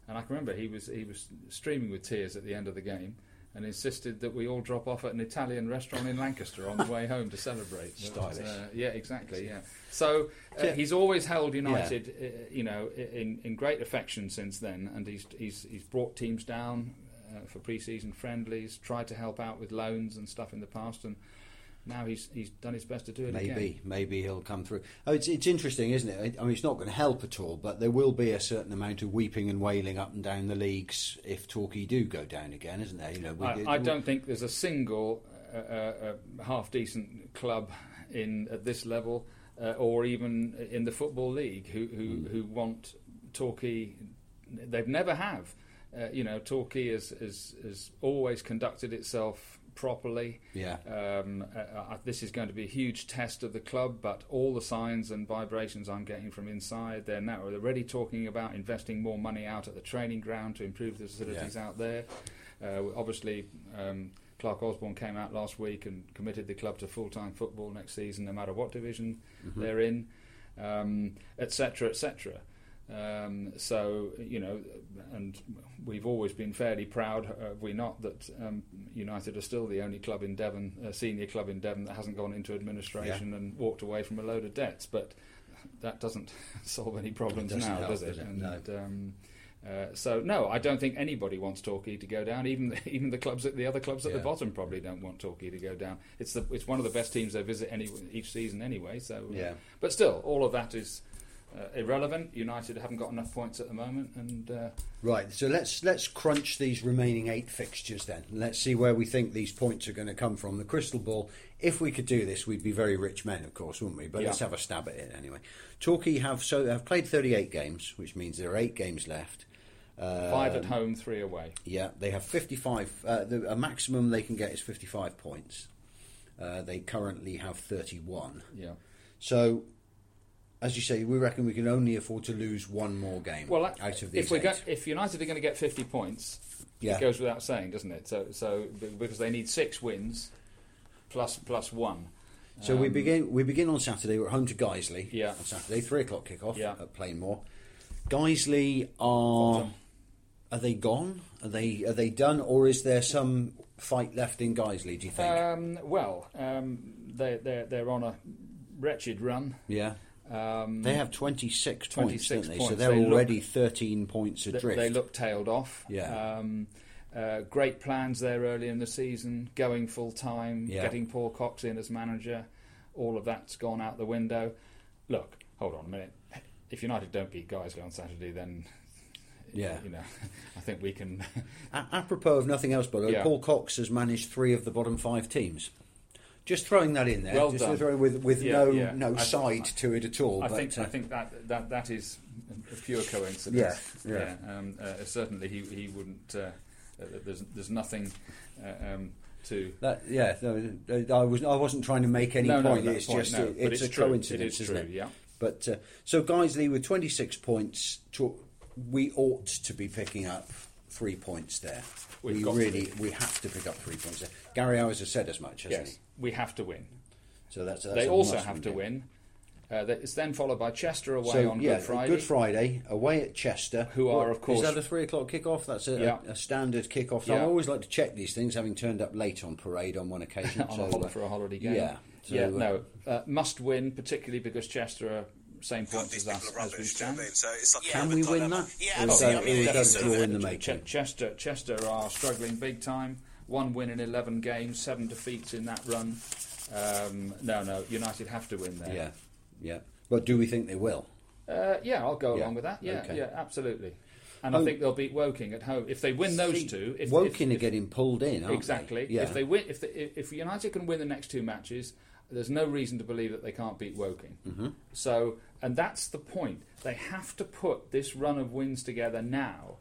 and 0.07 0.19
I 0.19 0.23
can 0.23 0.37
remember 0.37 0.55
he 0.55 0.69
was 0.69 0.87
he 0.87 1.05
was 1.05 1.29
streaming 1.49 1.91
with 1.91 2.03
tears 2.03 2.37
at 2.37 2.45
the 2.45 2.55
end 2.55 2.69
of 2.69 2.75
the 2.75 2.83
game 2.83 3.17
and 3.57 3.65
insisted 3.65 4.21
that 4.21 4.35
we 4.35 4.47
all 4.47 4.61
drop 4.61 4.87
off 4.87 5.05
at 5.05 5.15
an 5.15 5.21
Italian 5.21 5.67
restaurant 5.67 6.07
in 6.07 6.19
Lancaster 6.19 6.69
on 6.69 6.77
the 6.77 6.85
way 6.85 7.07
home 7.09 7.31
to 7.31 7.39
celebrate. 7.39 7.99
Stylish. 7.99 8.47
Uh, 8.47 8.67
yeah, 8.75 8.89
exactly. 8.89 9.47
Yeah. 9.47 9.61
So 9.91 10.29
uh, 10.61 10.67
he's 10.67 10.93
always 10.93 11.25
held 11.25 11.55
United, 11.55 12.15
yeah. 12.21 12.29
uh, 12.29 12.31
you 12.51 12.63
know, 12.63 12.91
in, 12.95 13.41
in 13.45 13.57
great 13.57 13.81
affection 13.81 14.29
since 14.29 14.59
then, 14.59 14.91
and 14.95 15.07
he's 15.07 15.27
he's, 15.39 15.67
he's 15.69 15.85
brought 15.85 16.17
teams 16.17 16.45
down 16.45 16.95
uh, 17.35 17.47
for 17.47 17.59
pre-season 17.59 18.13
friendlies, 18.13 18.77
tried 18.77 19.09
to 19.09 19.15
help 19.15 19.41
out 19.41 19.59
with 19.59 19.73
loans 19.73 20.19
and 20.19 20.29
stuff 20.29 20.53
in 20.53 20.61
the 20.61 20.67
past, 20.67 21.05
and 21.05 21.17
now 21.87 22.05
he's 22.05 22.29
he's 22.35 22.51
done 22.51 22.75
his 22.75 22.85
best 22.85 23.07
to 23.07 23.13
do 23.13 23.27
it 23.27 23.33
maybe, 23.33 23.45
again. 23.45 23.57
Maybe 23.57 23.81
maybe 23.85 24.23
he'll 24.23 24.41
come 24.41 24.65
through. 24.65 24.83
Oh, 25.07 25.13
it's 25.13 25.29
it's 25.29 25.47
interesting, 25.47 25.91
isn't 25.91 26.09
it? 26.09 26.37
I 26.39 26.43
mean, 26.43 26.53
it's 26.53 26.65
not 26.65 26.75
going 26.75 26.89
to 26.89 26.95
help 26.95 27.23
at 27.25 27.39
all, 27.39 27.57
but 27.57 27.81
there 27.81 27.91
will 27.91 28.13
be 28.13 28.33
a 28.33 28.41
certain 28.41 28.73
amount 28.73 29.03
of 29.03 29.13
weeping 29.13 29.49
and 29.49 29.61
wailing 29.61 29.99
up 29.99 30.13
and 30.13 30.23
down 30.23 30.49
the 30.49 30.55
leagues 30.55 31.19
if 31.25 31.47
Torquay 31.47 31.87
do 31.87 32.05
go 32.05 32.25
down 32.25 32.53
again, 32.53 32.81
isn't 32.81 32.99
there? 32.99 33.13
You 33.13 33.21
know, 33.21 33.35
we, 33.35 33.47
I, 33.47 33.75
I, 33.75 33.79
don't 33.79 34.05
think 34.05 34.27
there's 34.27 34.43
a 34.43 34.49
single 34.49 35.23
uh, 35.55 35.59
uh, 35.59 35.95
uh, 36.41 36.43
half 36.43 36.71
decent 36.71 37.35
club 37.35 37.71
in 38.11 38.49
at 38.51 38.65
this 38.65 38.85
level, 38.85 39.27
uh, 39.61 39.73
or 39.73 40.05
even 40.05 40.55
in 40.71 40.85
the 40.85 40.93
football 40.93 41.31
league, 41.31 41.69
who 41.69 41.87
who, 41.87 42.09
mm. 42.17 42.31
who 42.31 42.45
want 42.45 42.95
Torquay. 43.33 43.95
They've 44.51 44.89
never 44.89 45.15
have. 45.15 45.55
Uh, 45.97 46.09
you 46.13 46.25
know, 46.25 46.39
Torquay 46.39 46.89
has, 46.89 47.09
has, 47.21 47.55
has 47.63 47.91
always 48.03 48.43
conducted 48.43 48.93
itself 48.93 49.59
properly. 49.77 50.41
Yeah. 50.53 50.79
Um, 50.89 51.45
uh, 51.55 51.79
uh, 51.79 51.97
this 52.05 52.25
is 52.25 52.33
going 52.33 52.49
to 52.49 52.55
be 52.55 52.65
a 52.65 52.69
huge 52.69 53.07
test 53.07 53.45
of 53.45 53.53
the 53.53 53.61
club, 53.61 53.99
but 54.03 54.25
all 54.29 54.53
the 54.53 54.61
signs 54.61 55.13
and 55.13 55.29
vibrations 55.29 55.89
I'm 55.89 56.05
getting 56.05 56.33
from 56.33 56.49
inside, 56.49 57.07
they're 57.07 57.21
now 57.21 57.43
already 57.43 57.85
talking 57.85 58.27
about 58.27 58.55
investing 58.57 59.01
more 59.03 59.19
money 59.19 59.47
out 59.47 59.69
at 59.69 59.77
the 59.77 59.81
training 59.81 60.21
ground 60.21 60.57
to 60.57 60.65
improve 60.65 60.99
the 60.99 61.05
facilities 61.05 61.55
yeah. 61.55 61.69
out 61.69 61.79
there. 61.79 62.05
Uh, 62.61 62.83
obviously, 62.97 63.47
um, 63.79 64.11
Clarke 64.39 64.63
Osborne 64.63 64.95
came 64.95 65.17
out 65.17 65.33
last 65.33 65.59
week 65.59 65.87
and 65.87 66.03
committed 66.15 66.49
the 66.49 66.55
club 66.55 66.79
to 66.79 66.89
full-time 66.89 67.33
football 67.33 67.71
next 67.71 67.95
season, 67.95 68.25
no 68.25 68.33
matter 68.33 68.53
what 68.53 68.73
division 68.73 69.21
mm-hmm. 69.47 69.61
they're 69.61 69.81
in, 69.81 70.09
etc., 71.39 71.87
um, 71.87 71.91
etc. 71.91 72.33
Et 72.35 72.41
um, 72.95 73.53
so 73.57 74.11
you 74.19 74.39
know, 74.39 74.61
and 75.13 75.41
we've 75.85 76.07
always 76.07 76.33
been 76.33 76.53
fairly 76.53 76.85
proud, 76.85 77.27
uh, 77.27 77.55
we 77.61 77.73
not, 77.73 78.01
that 78.03 78.31
um, 78.41 78.63
United 78.95 79.37
are 79.37 79.41
still 79.41 79.67
the 79.67 79.83
only 79.83 79.99
club 79.99 80.23
in 80.23 80.37
Devon, 80.37 80.73
a 80.85 80.93
senior 80.93 81.27
club 81.27 81.49
in 81.49 81.61
Devon, 81.61 81.85
that 81.85 81.97
hasn't 81.97 82.17
gone 82.17 82.33
into 82.33 82.55
administration 82.55 83.31
yeah. 83.31 83.37
and 83.37 83.59
walked 83.59 83.83
away 83.83 84.03
from 84.03 84.19
a 84.19 84.23
load 84.23 84.45
of 84.45 84.55
debts. 84.55 84.87
But 84.87 85.15
that 85.81 86.01
doesn't 86.01 86.33
solve 86.63 86.97
any 86.97 87.11
problems 87.11 87.53
now, 87.55 87.77
help, 87.77 87.89
does 87.89 88.03
it? 88.03 88.07
Does 88.07 88.19
it? 88.19 88.25
And, 88.25 88.43
no. 88.43 88.61
Um, 88.69 89.15
uh, 89.69 89.87
so 89.95 90.21
no, 90.21 90.49
I 90.49 90.59
don't 90.59 90.79
think 90.79 90.95
anybody 90.97 91.39
wants 91.39 91.61
Torquay 91.61 91.97
to 91.97 92.07
go 92.07 92.25
down. 92.25 92.47
Even 92.47 92.69
the, 92.69 92.89
even 92.89 93.11
the 93.11 93.19
clubs 93.19 93.45
at 93.47 93.57
the 93.57 93.67
other 93.67 93.81
clubs 93.81 94.07
at 94.07 94.13
yeah. 94.13 94.19
the 94.19 94.25
bottom 94.25 94.53
probably 94.53 94.81
don't 94.81 95.03
want 95.03 95.19
Torquay 95.19 95.51
to 95.51 95.59
go 95.59 95.75
down. 95.75 95.99
It's 96.21 96.35
the 96.35 96.47
it's 96.53 96.69
one 96.69 96.79
of 96.79 96.85
the 96.85 96.91
best 96.91 97.13
teams 97.13 97.33
they 97.33 97.43
visit 97.43 97.69
any, 97.73 97.89
each 98.13 98.33
season 98.33 98.63
anyway. 98.63 99.01
So 99.01 99.25
uh, 99.31 99.35
yeah. 99.35 99.53
but 99.81 99.93
still, 99.93 100.21
all 100.25 100.45
of 100.45 100.53
that 100.53 100.75
is 100.75 101.03
uh, 101.57 101.63
irrelevant. 101.75 102.35
United 102.35 102.77
haven't 102.77 102.99
got 102.99 103.11
enough 103.11 103.33
points 103.33 103.61
at 103.61 103.69
the 103.69 103.75
moment, 103.75 104.11
and 104.17 104.51
uh, 104.51 104.69
right. 105.03 105.33
So 105.33 105.47
let's 105.47 105.83
let's 105.83 106.09
crunch 106.09 106.59
these 106.59 106.83
remaining 106.83 107.29
eight 107.29 107.51
fixtures 107.51 108.05
then. 108.05 108.25
Let's 108.31 108.59
see 108.59 108.75
where 108.75 108.95
we 108.95 109.07
think 109.07 109.33
these 109.33 109.53
points 109.53 109.89
are 109.89 109.93
going 109.93 110.09
to 110.09 110.15
come 110.15 110.37
from. 110.37 110.59
The 110.59 110.65
crystal 110.65 111.01
ball. 111.01 111.31
If 111.59 111.81
we 111.81 111.91
could 111.91 112.05
do 112.05 112.27
this, 112.27 112.47
we'd 112.47 112.63
be 112.63 112.73
very 112.73 112.99
rich 112.99 113.25
men, 113.25 113.43
of 113.43 113.55
course, 113.55 113.81
wouldn't 113.81 113.99
we? 113.99 114.09
But 114.09 114.21
yeah. 114.21 114.29
let's 114.29 114.41
have 114.41 114.53
a 114.53 114.59
stab 114.59 114.89
at 114.89 114.95
it 114.95 115.15
anyway. 115.17 115.39
Torquay 115.81 116.19
have 116.19 116.45
so 116.45 116.67
have 116.67 116.85
played 116.85 117.07
38 117.07 117.51
games, 117.51 117.95
which 117.97 118.15
means 118.15 118.37
there 118.37 118.51
are 118.51 118.57
eight 118.57 118.75
games 118.75 119.09
left. 119.09 119.47
Um, 119.99 120.31
Five 120.31 120.55
at 120.55 120.67
home, 120.67 120.95
three 120.95 121.23
away. 121.23 121.53
Yeah, 121.65 121.89
they 121.99 122.11
have 122.11 122.23
55. 122.23 123.05
Uh, 123.07 123.25
the, 123.25 123.51
a 123.51 123.57
maximum 123.57 124.11
they 124.11 124.21
can 124.21 124.37
get 124.37 124.53
is 124.53 124.61
55 124.61 125.17
points. 125.17 125.69
Uh, 126.41 126.61
they 126.61 126.81
currently 126.81 127.37
have 127.39 127.57
31. 127.57 128.43
Yeah. 128.55 128.73
So 129.19 129.65
as 130.67 130.75
you 130.75 130.83
say, 130.83 131.05
we 131.05 131.17
reckon 131.17 131.47
we 131.47 131.55
can 131.55 131.69
only 131.69 131.95
afford 131.95 132.25
to 132.25 132.33
lose 132.33 132.69
one 132.69 132.99
more 132.99 133.21
game. 133.21 133.47
Well, 133.47 133.67
out 133.67 134.03
of 134.03 134.11
these 134.11 134.25
if 134.25 134.31
we 134.33 134.41
get, 134.41 134.61
if 134.67 134.87
United 134.89 135.23
are 135.23 135.25
going 135.25 135.37
to 135.37 135.41
get 135.41 135.57
fifty 135.57 135.85
points, 135.85 136.41
yeah. 136.81 136.97
it 136.97 137.01
goes 137.01 137.21
without 137.21 137.41
saying, 137.41 137.71
doesn't 137.71 137.93
it? 137.93 138.09
So, 138.09 138.27
so 138.33 138.65
because 138.99 139.19
they 139.19 139.31
need 139.31 139.49
six 139.49 139.81
wins 139.81 140.31
plus 141.09 141.39
plus 141.39 141.73
one. 141.73 142.09
So 142.63 142.75
um, 142.75 142.81
we 142.81 142.89
begin 142.89 143.31
we 143.31 143.45
begin 143.45 143.69
on 143.69 143.79
Saturday. 143.79 144.19
We're 144.19 144.29
home 144.29 144.47
to 144.47 144.55
Guiseley. 144.55 145.09
Yeah, 145.13 145.31
on 145.31 145.45
Saturday, 145.45 145.81
three 145.81 146.01
o'clock 146.01 146.25
kick-off 146.25 146.59
yeah. 146.59 146.73
at 146.73 146.93
Plainmoor. 146.95 147.39
Guiseley 148.09 148.89
are 148.99 149.69
are 150.51 150.59
they 150.59 150.75
gone? 150.75 151.21
Are 151.45 151.49
they 151.49 151.85
are 151.87 151.93
they 151.93 152.11
done, 152.11 152.41
or 152.41 152.67
is 152.67 152.83
there 152.83 153.03
some 153.03 153.53
fight 153.77 154.17
left 154.17 154.41
in 154.41 154.57
Guiseley? 154.57 154.99
Do 154.99 155.07
you 155.07 155.13
think? 155.13 155.33
Um, 155.33 155.79
well, 155.85 156.29
um, 156.37 156.79
they 157.15 157.39
they're 157.41 157.67
they're 157.67 157.91
on 157.91 158.03
a 158.03 158.15
wretched 158.81 159.21
run. 159.21 159.55
Yeah. 159.69 159.95
Um, 160.31 160.83
they 160.83 160.95
have 160.95 161.11
26, 161.11 161.89
26 161.89 162.29
points, 162.29 162.49
points. 162.49 162.69
So 162.69 162.75
they're 162.75 162.91
they 162.91 163.05
already 163.05 163.37
look, 163.37 163.45
13 163.45 164.07
points 164.07 164.47
adrift. 164.47 164.77
They 164.77 164.91
look 164.91 165.13
tailed 165.13 165.49
off. 165.49 165.85
Yeah. 165.89 166.39
Um, 166.39 166.67
uh, 167.15 167.43
great 167.43 167.81
plans 167.81 168.21
there 168.21 168.41
early 168.41 168.69
in 168.69 168.79
the 168.79 168.87
season, 168.87 169.49
going 169.55 169.89
full 169.89 170.13
time, 170.13 170.67
yeah. 170.69 170.83
getting 170.83 171.07
Paul 171.07 171.31
Cox 171.31 171.65
in 171.65 171.79
as 171.79 171.91
manager. 171.91 172.45
All 172.95 173.17
of 173.17 173.25
that's 173.25 173.57
gone 173.57 173.81
out 173.81 173.99
the 173.99 174.07
window. 174.07 174.53
Look, 175.09 175.37
hold 175.59 175.75
on 175.75 175.87
a 175.87 175.89
minute. 175.89 176.13
If 176.71 176.83
United 176.83 177.13
don't 177.13 177.31
beat 177.31 177.49
Guiseley 177.49 177.83
on 177.85 177.91
Saturday, 177.91 178.33
then 178.33 178.65
yeah, 179.53 179.79
you 179.83 179.91
know, 179.91 180.03
I 180.57 180.61
think 180.61 180.83
we 180.83 180.93
can. 180.93 181.25
apropos 181.73 182.39
of 182.39 182.47
nothing 182.47 182.73
else, 182.73 182.87
but 182.87 183.09
yeah. 183.11 183.23
Paul 183.23 183.39
Cox 183.39 183.77
has 183.77 183.91
managed 183.91 184.31
three 184.31 184.53
of 184.53 184.65
the 184.65 184.71
bottom 184.71 184.97
five 184.97 185.29
teams. 185.29 185.71
Just 186.47 186.67
throwing 186.67 186.93
that 186.93 187.09
in 187.09 187.25
there, 187.25 187.35
well 187.35 187.51
just 187.51 187.65
done. 187.65 187.99
with 187.99 188.23
with 188.23 188.43
yeah, 188.43 188.53
no 188.53 188.71
yeah. 188.71 188.93
no 188.95 189.15
I 189.15 189.23
side 189.23 189.65
to 189.65 189.95
it 189.95 190.05
at 190.05 190.21
all. 190.21 190.45
I 190.45 190.49
think 190.49 190.79
uh, 190.79 190.83
I 190.83 190.85
think 190.85 191.11
that 191.11 191.49
that 191.49 191.69
that 191.71 191.91
is 191.91 192.19
a 192.73 192.77
pure 192.77 193.03
coincidence. 193.03 194.03
Yeah, 194.05 194.13
yeah. 194.13 194.37
yeah 194.47 194.57
um, 194.57 194.75
uh, 194.81 195.05
certainly, 195.05 195.49
he 195.49 195.61
he 195.63 195.89
wouldn't. 195.89 196.35
Uh, 196.35 196.39
uh 197.03 197.07
there's 197.25 197.41
there's 197.55 197.71
nothing. 197.71 198.13
Uh, 198.65 198.95
um, 198.95 199.13
to 199.47 199.73
that, 199.81 200.03
yeah, 200.09 200.37
I 201.13 201.23
was 201.25 201.45
I 201.45 201.57
wasn't 201.57 201.85
trying 201.85 202.03
to 202.03 202.09
make 202.09 202.35
any 202.37 202.49
no, 202.49 202.63
point. 202.63 202.85
No, 202.85 202.93
it's 202.93 203.07
point, 203.07 203.25
just 203.25 203.35
a, 203.35 203.49
it's, 203.51 203.83
it's, 203.83 203.97
a 203.97 204.01
coincidence, 204.01 204.31
it 204.31 204.47
is 204.47 204.61
isn't 204.63 204.75
true, 204.75 204.85
it? 204.85 204.91
Yeah. 204.91 205.09
But 205.39 205.69
uh, 205.69 205.77
so 206.05 206.23
Guiseley 206.23 206.71
with 206.71 206.85
26 206.85 207.37
points, 207.37 207.99
to, 208.13 208.35
we 208.91 209.13
ought 209.17 209.47
to 209.47 209.75
be 209.75 209.89
picking 209.89 210.27
up 210.27 210.49
three 210.89 211.17
points 211.17 211.59
there. 211.59 211.83
We've 212.23 212.45
we 212.45 212.53
really 212.53 212.93
we 212.99 213.11
have 213.11 213.41
to 213.43 213.49
pick 213.49 213.67
up 213.67 213.75
three 213.77 213.97
points 213.97 214.21
there. 214.21 214.31
Gary 214.55 214.79
Owers 214.79 215.01
has 215.01 215.11
said 215.11 215.29
as 215.29 215.41
much, 215.41 215.65
hasn't 215.65 215.87
yes, 215.87 215.95
he? 215.95 215.99
We 216.19 216.33
have 216.33 216.55
to 216.57 216.65
win. 216.65 216.87
So 217.51 217.65
that's, 217.65 217.85
that's 217.85 217.95
they 217.95 218.09
also 218.09 218.39
have 218.39 218.61
to 218.63 218.73
win. 218.73 219.05
Uh, 219.69 219.85
it's 219.89 220.15
then 220.15 220.33
followed 220.33 220.61
by 220.61 220.71
Chester 220.71 221.17
away 221.17 221.33
so, 221.33 221.51
on 221.51 221.61
yeah, 221.61 221.75
Good 221.75 221.83
Friday. 221.83 222.09
Good 222.09 222.23
Friday 222.23 222.83
away 222.89 223.23
at 223.23 223.35
Chester, 223.35 223.89
who 223.95 224.09
are 224.11 224.31
of 224.31 224.41
course 224.41 224.61
is 224.61 224.65
that 224.65 224.79
a 224.79 224.83
three 224.83 225.03
o'clock 225.03 225.29
kick-off? 225.29 225.67
That's 225.67 225.89
a, 225.89 225.99
yeah. 225.99 226.19
a, 226.29 226.33
a 226.33 226.37
standard 226.37 226.89
kick-off. 226.89 227.25
So 227.25 227.35
yeah. 227.35 227.41
I 227.41 227.45
always 227.45 227.69
like 227.69 227.83
to 227.83 227.89
check 227.89 228.15
these 228.15 228.33
things, 228.33 228.55
having 228.55 228.77
turned 228.77 229.03
up 229.03 229.11
late 229.13 229.43
on 229.43 229.57
parade 229.57 229.97
on 229.97 230.09
one 230.09 230.23
occasion 230.23 230.63
on 230.69 230.77
so, 230.77 230.85
a 230.85 230.91
hol- 230.91 231.09
for 231.09 231.23
a 231.23 231.29
holiday 231.29 231.59
game. 231.59 231.75
Yeah, 231.75 231.97
so, 232.23 232.35
yeah, 232.37 232.49
no, 232.49 232.83
uh, 233.09 233.23
must 233.27 233.61
win, 233.61 233.91
particularly 233.91 234.39
because 234.39 234.69
Chester 234.69 235.11
are 235.11 235.25
same 235.63 235.87
points 235.87 236.17
as 236.17 236.29
us 236.29 236.55
as 236.57 236.79
we 236.79 236.85
stand. 236.85 237.19
So 237.19 237.49
like 237.49 237.89
Can 237.89 238.09
we 238.11 238.23
win 238.23 238.51
that? 238.51 238.73
Yeah, 238.79 238.93
absolutely. 238.99 239.67
Or 239.67 239.73
is 239.73 239.95
that, 239.95 240.23
in 240.23 240.33
the 240.33 240.39
making? 240.39 240.85
Chester, 240.85 241.35
Chester 241.35 241.77
are 241.89 242.09
struggling 242.09 242.55
big 242.55 242.81
time. 242.81 243.17
One 243.47 243.75
win 243.75 243.91
in 243.91 244.01
11 244.01 244.41
games, 244.41 244.81
seven 244.81 245.07
defeats 245.07 245.55
in 245.55 245.65
that 245.67 245.81
run. 245.87 246.17
Um, 246.75 247.35
no, 247.43 247.63
no, 247.63 247.85
United 247.89 248.27
have 248.27 248.49
to 248.49 248.57
win 248.57 248.79
there. 248.79 248.95
Yeah, 248.95 249.11
yeah. 249.61 249.79
But 250.09 250.25
do 250.27 250.37
we 250.37 250.47
think 250.47 250.67
they 250.67 250.75
will? 250.75 251.07
Uh, 251.49 251.77
yeah, 251.83 252.03
I'll 252.03 252.17
go 252.17 252.37
Yeah. 252.37 252.45
along 252.45 252.55
with 252.57 252.65
that. 252.65 252.83
Yeah, 252.83 253.03
Okay. 253.05 253.17
yeah, 253.19 253.31
absolutely. 253.35 253.93
And 254.43 254.55
Oh. 254.55 254.61
I 254.61 254.65
think 254.65 254.81
they'll 254.81 254.93
beat 254.93 255.13
Woking 255.13 255.53
at 255.55 255.63
home 255.63 255.87
if 255.89 256.01
they 256.01 256.13
win 256.13 256.37
those 256.37 256.55
See, 256.61 256.67
two. 256.67 256.97
If, 256.99 257.11
Woking 257.11 257.51
if, 257.53 257.57
are 257.57 257.61
getting 257.61 257.87
pulled 257.89 258.23
in, 258.23 258.43
aren't 258.45 258.55
exactly. 258.57 259.07
They? 259.07 259.15
Yeah. 259.15 259.23
If 259.23 259.33
they 259.33 259.45
win, 259.45 259.65
if, 259.69 259.81
they, 259.81 259.89
if 259.89 260.33
United 260.33 260.73
can 260.73 260.87
win 260.87 260.99
the 260.99 261.05
next 261.05 261.29
two 261.29 261.43
matches, 261.43 261.93
there's 262.31 262.51
no 262.51 262.65
reason 262.67 262.99
to 262.99 263.05
believe 263.05 263.31
that 263.31 263.43
they 263.45 263.53
can't 263.53 263.79
beat 263.79 263.97
Woking. 263.97 264.37
Mm-hmm. 264.47 264.69
So, 264.93 265.37
and 265.63 265.77
that's 265.77 266.09
the 266.09 266.19
point. 266.19 266.63
They 266.83 266.95
have 266.95 267.37
to 267.37 267.45
put 267.45 267.93
this 267.93 268.17
run 268.17 268.39
of 268.39 268.53
wins 268.53 268.83
together 268.83 269.23
now 269.23 269.77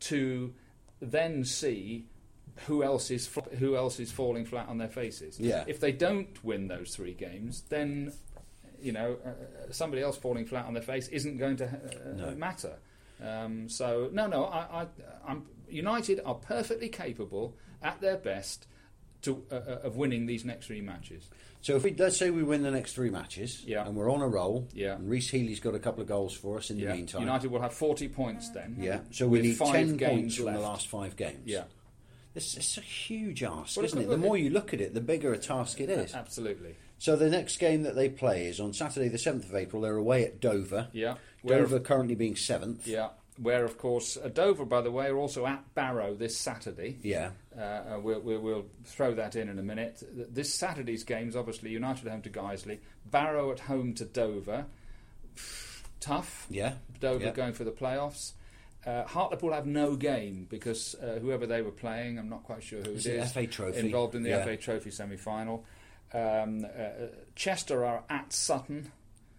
to 0.00 0.52
then 1.00 1.44
see 1.44 2.06
who 2.66 2.82
else 2.82 3.10
is 3.10 3.28
who 3.58 3.76
else 3.76 3.98
is 4.00 4.10
falling 4.12 4.44
flat 4.44 4.68
on 4.68 4.78
their 4.78 4.88
faces. 4.88 5.38
Yeah. 5.38 5.64
If 5.66 5.80
they 5.80 5.92
don't 5.92 6.28
win 6.44 6.68
those 6.68 6.94
three 6.94 7.14
games, 7.14 7.62
then 7.68 8.12
you 8.80 8.92
know 8.92 9.16
uh, 9.24 9.70
somebody 9.72 10.02
else 10.02 10.16
falling 10.16 10.46
flat 10.46 10.66
on 10.66 10.74
their 10.74 10.82
face 10.82 11.08
isn't 11.08 11.36
going 11.38 11.56
to 11.56 11.66
uh, 11.66 12.12
No. 12.16 12.30
matter. 12.36 12.74
Um, 13.22 13.68
so 13.68 14.08
no, 14.12 14.26
no, 14.26 14.44
I, 14.46 14.82
I, 14.82 14.86
I'm 15.26 15.44
United 15.68 16.20
are 16.24 16.34
perfectly 16.36 16.88
capable 16.88 17.54
at 17.82 18.00
their 18.00 18.16
best 18.16 18.66
to 19.22 19.42
uh, 19.52 19.54
uh, 19.56 19.80
of 19.84 19.96
winning 19.96 20.24
these 20.26 20.44
next 20.46 20.66
three 20.66 20.80
matches. 20.80 21.28
So 21.60 21.76
if 21.76 21.84
we 21.84 21.92
let's 21.94 22.16
say 22.16 22.30
we 22.30 22.42
win 22.42 22.62
the 22.62 22.70
next 22.70 22.94
three 22.94 23.10
matches, 23.10 23.62
Yeah. 23.66 23.86
and 23.86 23.94
we're 23.94 24.10
on 24.10 24.22
a 24.22 24.28
roll, 24.28 24.66
Yeah. 24.72 24.94
and 24.94 25.10
Rhys 25.10 25.28
Healey's 25.30 25.60
got 25.60 25.74
a 25.74 25.78
couple 25.78 26.00
of 26.00 26.08
goals 26.08 26.32
for 26.32 26.56
us 26.56 26.70
in 26.70 26.78
the 26.80 26.86
meantime. 26.86 27.20
United 27.20 27.50
will 27.50 27.60
have 27.60 27.74
40 27.74 28.08
points 28.08 28.48
then. 28.48 28.76
yeah. 28.80 29.00
So 29.10 29.28
we 29.28 29.42
need 29.42 29.56
five 29.58 29.74
ten 29.74 29.96
games 29.98 30.10
points 30.22 30.36
from 30.36 30.54
the 30.54 30.60
last 30.60 30.88
five 30.88 31.16
games. 31.16 31.42
Yeah, 31.44 31.64
It's, 32.34 32.56
it's 32.56 32.78
a 32.78 32.80
huge 32.80 33.42
ask, 33.42 33.76
Well, 33.76 33.84
isn't 33.86 34.00
it? 34.02 34.08
The 34.08 34.16
more 34.16 34.36
you 34.36 34.50
look 34.50 34.72
at 34.72 34.80
it, 34.80 34.94
the 34.94 35.00
bigger 35.00 35.32
a 35.32 35.38
task 35.38 35.80
it 35.80 35.90
is. 35.90 36.14
absolutely. 36.14 36.76
So 36.98 37.16
the 37.16 37.30
next 37.30 37.56
game 37.58 37.82
that 37.84 37.96
they 37.96 38.08
play 38.08 38.46
is 38.46 38.60
on 38.60 38.72
Saturday, 38.72 39.08
the 39.08 39.18
seventh 39.18 39.48
of 39.48 39.54
April. 39.54 39.82
They're 39.82 39.96
away 39.96 40.24
at 40.24 40.40
Dover. 40.40 40.88
Yeah. 40.92 41.14
Where 41.42 41.60
Dover 41.60 41.80
currently 41.80 42.14
being 42.14 42.36
seventh. 42.36 42.86
Yeah, 42.86 43.08
where 43.38 43.64
of 43.64 43.78
course 43.78 44.18
uh, 44.22 44.28
Dover, 44.28 44.66
by 44.66 44.82
the 44.82 44.90
way, 44.90 45.06
are 45.06 45.16
also 45.16 45.46
at 45.46 45.74
Barrow 45.74 46.14
this 46.14 46.36
Saturday. 46.36 46.98
Yeah. 47.02 47.30
Uh, 47.56 47.60
uh, 47.62 48.00
we'll, 48.02 48.20
we'll, 48.20 48.40
we'll 48.40 48.66
throw 48.84 49.14
that 49.14 49.34
in 49.34 49.48
in 49.48 49.58
a 49.58 49.62
minute. 49.62 50.02
This 50.12 50.52
Saturday's 50.54 51.02
games, 51.04 51.34
obviously, 51.34 51.70
United 51.70 52.06
at 52.06 52.12
home 52.12 52.22
to 52.22 52.30
Guiseley, 52.30 52.78
Barrow 53.06 53.50
at 53.50 53.60
home 53.60 53.94
to 53.94 54.04
Dover. 54.04 54.66
Tough. 56.00 56.46
Yeah. 56.50 56.74
Dover 57.00 57.24
Yeah. 57.24 57.30
going 57.32 57.52
for 57.54 57.64
the 57.64 57.70
playoffs. 57.72 58.32
Uh, 58.86 59.04
Hartlepool 59.04 59.52
have 59.52 59.66
no 59.66 59.94
game 59.94 60.46
because 60.48 60.94
uh, 60.96 61.18
whoever 61.20 61.46
they 61.46 61.60
were 61.62 61.70
playing, 61.70 62.18
I'm 62.18 62.28
not 62.30 62.44
quite 62.44 62.62
sure 62.62 62.80
who 62.82 62.92
Is 62.92 63.06
it 63.06 63.16
it 63.16 63.22
is, 63.24 63.32
FA 63.32 63.46
Trophy? 63.46 63.78
involved 63.80 64.14
in 64.14 64.22
the 64.22 64.30
Yeah. 64.30 64.44
FA 64.44 64.56
Trophy 64.56 64.90
semi-final. 64.90 65.64
Um, 66.14 66.64
uh, 66.64 67.06
Chester 67.36 67.84
are 67.84 68.04
at 68.08 68.32
Sutton, 68.32 68.90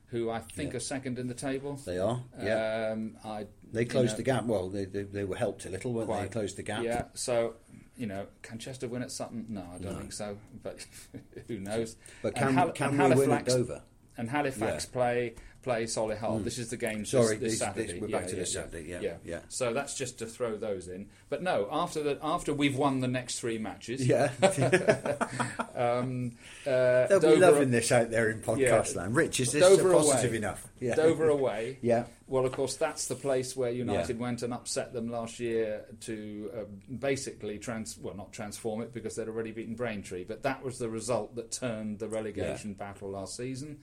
who 0.07 0.29
I 0.29 0.39
think 0.39 0.71
Yeah. 0.73 0.77
are 0.77 0.81
second 0.81 1.17
in 1.17 1.27
the 1.27 1.33
table. 1.33 1.75
They 1.85 1.97
are. 1.97 2.21
Yeah. 2.39 2.91
Um, 2.93 3.17
I, 3.25 3.47
they 3.73 3.81
you 3.81 3.87
closed 3.87 4.11
know, 4.13 4.17
the 4.17 4.23
gap. 4.23 4.45
Well, 4.45 4.69
they, 4.69 4.85
they, 4.85 5.03
they 5.03 5.23
were 5.23 5.35
helped 5.37 5.65
a 5.65 5.69
little, 5.69 5.91
weren't 5.91 6.07
they? 6.07 6.13
Quite. 6.13 6.21
They 6.23 6.29
closed 6.29 6.57
the 6.57 6.63
gap. 6.63 6.83
Yeah, 6.83 7.05
so 7.15 7.55
you 7.97 8.05
know, 8.07 8.27
can 8.43 8.57
Chester 8.59 8.87
win 8.87 9.01
at 9.01 9.11
Sutton? 9.11 9.45
No, 9.49 9.61
I 9.61 9.79
don't 9.79 9.93
No. 9.93 9.99
think 9.99 10.13
so. 10.13 10.37
But 10.63 10.85
who 11.47 11.59
knows? 11.59 11.95
But 12.21 12.35
can, 12.35 12.53
Hal- 12.53 12.71
can 12.71 12.91
we 12.91 12.97
win 12.97 13.09
at 13.09 13.17
Halifax- 13.17 13.53
Dover? 13.55 13.81
And 14.17 14.29
Halifax 14.29 14.85
Yeah. 14.85 14.93
Play 14.93 15.35
play 15.63 15.83
Solihull. 15.85 16.43
This 16.43 16.57
is 16.57 16.69
the 16.69 16.77
game. 16.77 17.05
Sorry, 17.05 17.37
this, 17.37 17.59
this 17.59 17.59
this- 17.59 17.59
this- 17.59 17.59
Saturday. 17.59 17.99
we're 17.99 18.07
back 18.07 18.27
to 18.27 18.35
this 18.35 18.53
Saturday, 18.53 18.87
yeah, 18.89 19.15
yeah. 19.23 19.39
So 19.49 19.73
that's 19.73 19.95
just 19.95 20.19
to 20.19 20.25
throw 20.25 20.57
those 20.57 20.87
in. 20.87 21.07
But 21.29 21.43
no, 21.43 21.67
after 21.71 22.01
the 22.01 22.17
after 22.21 22.53
we've 22.53 22.75
won 22.77 22.99
the 22.99 23.07
next 23.07 23.39
three 23.39 23.57
matches, 23.57 24.05
Yeah. 24.07 24.31
um, 25.75 26.31
uh, 26.65 27.07
They'll 27.07 27.19
Dover, 27.19 27.35
be 27.35 27.41
loving 27.41 27.71
this 27.71 27.91
out 27.91 28.11
there 28.11 28.29
in 28.29 28.41
podcast 28.41 28.95
Yeah. 28.95 29.01
land. 29.01 29.15
Rich, 29.15 29.39
is 29.39 29.51
this 29.51 29.61
Dover 29.61 29.93
positive 29.93 30.31
away. 30.31 30.37
enough? 30.37 30.67
Yeah. 30.79 30.95
Dover 30.95 31.29
away. 31.39 31.77
Yeah. 31.81 32.05
Well, 32.27 32.45
of 32.45 32.51
course, 32.53 32.75
that's 32.77 33.07
the 33.07 33.15
place 33.15 33.55
where 33.55 33.71
United 33.71 34.15
Yeah. 34.17 34.21
went 34.21 34.41
and 34.43 34.53
upset 34.53 34.93
them 34.93 35.09
last 35.11 35.39
year 35.39 35.85
to 36.01 36.51
uh, 36.55 36.63
basically 36.99 37.57
trans 37.57 37.97
well, 37.97 38.15
not 38.15 38.31
transform 38.31 38.81
it 38.81 38.93
because 38.93 39.15
they'd 39.15 39.27
already 39.27 39.51
beaten 39.51 39.75
Braintree, 39.75 40.23
but 40.23 40.43
that 40.43 40.63
was 40.63 40.79
the 40.79 40.89
result 40.89 41.35
that 41.35 41.51
turned 41.51 41.99
the 41.99 42.07
relegation 42.07 42.73
battle 42.73 43.11
last 43.11 43.35
season. 43.35 43.79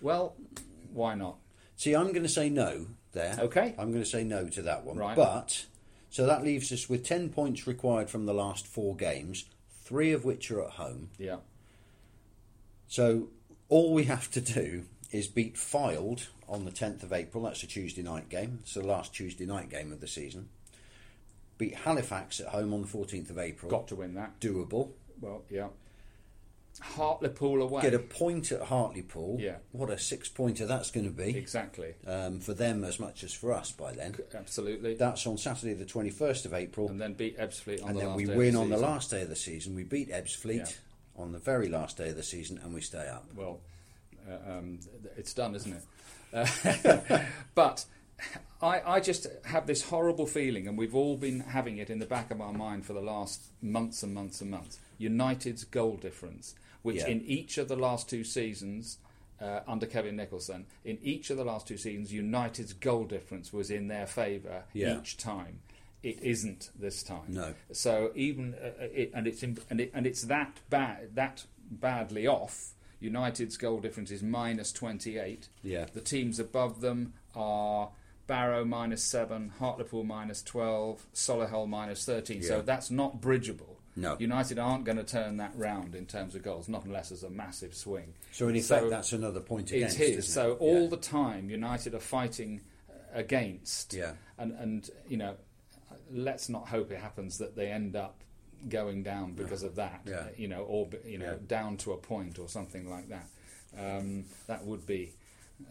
Well, 0.00 0.34
why 0.96 1.14
not? 1.14 1.36
See, 1.76 1.94
I'm 1.94 2.12
going 2.12 2.22
to 2.22 2.28
say 2.28 2.48
no 2.48 2.86
there. 3.12 3.36
Okay. 3.38 3.74
I'm 3.78 3.90
going 3.92 4.02
to 4.02 4.08
say 4.08 4.24
no 4.24 4.48
to 4.48 4.62
that 4.62 4.84
one. 4.84 4.96
Right. 4.96 5.14
But, 5.16 5.66
so 6.10 6.26
that 6.26 6.42
leaves 6.42 6.72
us 6.72 6.88
with 6.88 7.04
10 7.04 7.28
points 7.30 7.66
required 7.66 8.08
from 8.08 8.26
the 8.26 8.34
last 8.34 8.66
four 8.66 8.96
games, 8.96 9.44
three 9.82 10.12
of 10.12 10.24
which 10.24 10.50
are 10.50 10.62
at 10.64 10.70
home. 10.72 11.10
Yeah, 11.18 11.36
So 12.88 13.28
all 13.68 13.92
we 13.92 14.04
have 14.04 14.30
to 14.32 14.40
do 14.40 14.84
is 15.12 15.26
beat 15.26 15.54
Fylde 15.56 16.26
on 16.48 16.64
the 16.64 16.70
10th 16.70 17.02
of 17.02 17.12
April. 17.12 17.44
That's 17.44 17.62
a 17.62 17.66
Tuesday 17.66 18.02
night 18.02 18.28
game. 18.28 18.60
It's 18.62 18.74
the 18.74 18.82
last 18.82 19.14
Tuesday 19.14 19.46
night 19.46 19.70
game 19.70 19.92
of 19.92 20.00
the 20.00 20.08
season. 20.08 20.48
Beat 21.58 21.74
Halifax 21.74 22.40
at 22.40 22.48
home 22.48 22.74
on 22.74 22.82
the 22.82 22.88
14th 22.88 23.30
of 23.30 23.38
April. 23.38 23.70
got 23.70 23.88
to 23.88 23.96
win 23.96 24.14
that. 24.14 24.40
Doable. 24.40 24.90
Well, 25.20 25.42
yeah. 25.50 25.68
Hartlepool 26.80 27.62
away. 27.62 27.82
Get 27.82 27.94
a 27.94 27.98
point 27.98 28.52
at 28.52 28.62
Hartlepool. 28.62 29.38
Yeah. 29.40 29.56
What 29.72 29.90
a 29.90 29.98
six 29.98 30.28
pointer 30.28 30.66
that's 30.66 30.90
going 30.90 31.06
to 31.06 31.12
be. 31.12 31.36
exactly. 31.36 31.94
Um, 32.06 32.40
for 32.40 32.54
them 32.54 32.84
as 32.84 32.98
much 33.00 33.24
as 33.24 33.32
for 33.32 33.52
us 33.52 33.72
by 33.72 33.92
then. 33.92 34.14
Absolutely. 34.34 34.94
That's 34.94 35.26
on 35.26 35.38
Saturday, 35.38 35.74
the 35.74 35.84
21st 35.84 36.44
of 36.46 36.54
April. 36.54 36.88
and 36.88 37.00
then 37.00 37.14
beat 37.14 37.38
Ebbsfleet 37.38 37.82
on 37.82 37.88
and 37.90 37.96
the 37.96 38.00
then 38.00 38.08
last 38.10 38.16
we 38.18 38.26
win 38.26 38.54
the 38.54 38.60
on 38.60 38.68
the 38.70 38.76
last 38.76 39.10
day 39.10 39.22
of 39.22 39.28
the 39.28 39.36
season. 39.36 39.74
We 39.74 39.84
beat 39.84 40.10
Ebbsfleet 40.10 40.56
Yeah. 40.58 41.22
on 41.22 41.32
the 41.32 41.38
very 41.38 41.68
last 41.68 41.96
day 41.96 42.10
of 42.10 42.16
the 42.16 42.22
season, 42.22 42.58
and 42.62 42.74
we 42.74 42.80
stay 42.80 43.08
up. 43.08 43.26
well, 43.34 43.60
uh, 44.28 44.58
um, 44.58 44.80
it's 45.16 45.32
done, 45.34 45.54
isn't 45.54 45.72
it? 45.72 45.82
Uh, 46.32 47.20
but 47.54 47.84
I, 48.60 48.80
I 48.96 49.00
just 49.00 49.26
have 49.44 49.66
this 49.66 49.82
horrible 49.82 50.26
feeling, 50.26 50.66
and 50.66 50.76
we've 50.76 50.94
all 50.94 51.16
been 51.16 51.40
having 51.40 51.78
it 51.78 51.90
in 51.90 51.98
the 51.98 52.06
back 52.06 52.30
of 52.30 52.40
our 52.40 52.52
mind 52.52 52.84
for 52.86 52.92
the 52.92 53.00
last 53.00 53.42
months 53.62 54.02
and 54.02 54.12
months 54.14 54.40
and 54.40 54.50
months. 54.50 54.78
United's 54.98 55.64
goal 55.64 55.96
difference, 55.96 56.54
which 56.86 56.96
Yeah. 56.96 57.08
in 57.08 57.20
each 57.22 57.58
of 57.58 57.68
the 57.68 57.76
last 57.76 58.08
two 58.08 58.24
seasons. 58.24 58.98
Uh, 59.38 59.60
under 59.68 59.84
Kevin 59.84 60.16
Nicholson, 60.16 60.64
in 60.82 60.96
each 61.02 61.28
of 61.28 61.36
the 61.36 61.44
last 61.44 61.68
two 61.68 61.76
seasons, 61.76 62.10
United's 62.10 62.72
goal 62.72 63.04
difference 63.04 63.52
was 63.52 63.70
in 63.70 63.88
their 63.88 64.06
favour 64.06 64.64
Yeah. 64.72 64.98
each 64.98 65.18
time. 65.18 65.60
It 66.02 66.22
isn't 66.22 66.70
this 66.74 67.02
time. 67.02 67.26
No. 67.28 67.54
So 67.70 68.12
even 68.14 68.54
uh, 68.54 68.70
it, 69.02 69.10
and 69.12 69.26
it's 69.26 69.42
in, 69.42 69.58
and, 69.68 69.78
it, 69.82 69.90
and 69.92 70.06
it's 70.06 70.22
that 70.22 70.56
bad 70.70 71.14
that 71.16 71.44
badly 71.70 72.26
off. 72.26 72.72
United's 72.98 73.58
goal 73.58 73.80
difference 73.80 74.10
is 74.10 74.22
minus 74.22 74.72
twenty 74.72 75.18
eight. 75.18 75.48
Yeah. 75.62 75.84
The 75.92 76.00
teams 76.00 76.38
above 76.40 76.80
them 76.80 77.12
are 77.34 77.90
Barrow 78.26 78.64
minus 78.64 79.02
seven, 79.04 79.50
Hartlepool 79.58 80.04
minus 80.04 80.42
twelve, 80.42 81.06
Solihull 81.12 81.68
minus 81.68 82.06
thirteen. 82.06 82.40
Yeah. 82.40 82.48
So 82.48 82.62
that's 82.62 82.90
not 82.90 83.20
bridgeable. 83.20 83.75
No. 83.96 84.16
United 84.18 84.58
aren't 84.58 84.84
going 84.84 84.98
to 84.98 85.04
turn 85.04 85.38
that 85.38 85.52
round 85.56 85.94
in 85.94 86.04
terms 86.06 86.34
of 86.34 86.42
goals, 86.42 86.68
not 86.68 86.84
unless 86.84 87.08
there's 87.08 87.22
a 87.22 87.30
massive 87.30 87.74
swing. 87.74 88.12
So 88.32 88.46
in 88.48 88.56
effect, 88.56 88.90
that's 88.90 89.12
another 89.14 89.40
point 89.40 89.72
against. 89.72 89.98
is. 89.98 90.10
isn't 90.18 90.22
So 90.32 90.52
all 90.54 90.82
Yeah. 90.82 90.88
the 90.88 90.96
time, 90.98 91.48
United 91.48 91.94
are 91.94 91.98
fighting 92.00 92.60
uh, 92.90 92.92
against. 93.14 93.94
Yeah. 93.94 94.12
And 94.38 94.52
and 94.52 94.90
you 95.08 95.16
know, 95.16 95.36
let's 96.12 96.48
not 96.48 96.68
hope 96.68 96.90
it 96.92 96.98
happens 97.00 97.38
that 97.38 97.56
they 97.56 97.70
end 97.72 97.96
up 97.96 98.22
going 98.68 99.02
down 99.02 99.32
because 99.32 99.62
of 99.62 99.76
that. 99.76 100.02
Yeah. 100.04 100.26
You 100.36 100.48
know, 100.48 100.62
or 100.64 100.88
you 101.06 101.18
know, 101.18 101.32
Yeah. 101.32 101.46
down 101.46 101.76
to 101.78 101.92
a 101.92 101.96
point 101.96 102.38
or 102.38 102.48
something 102.48 102.88
like 102.90 103.08
that. 103.08 103.28
Um, 103.78 104.24
that 104.46 104.64
would 104.64 104.86
be. 104.86 105.14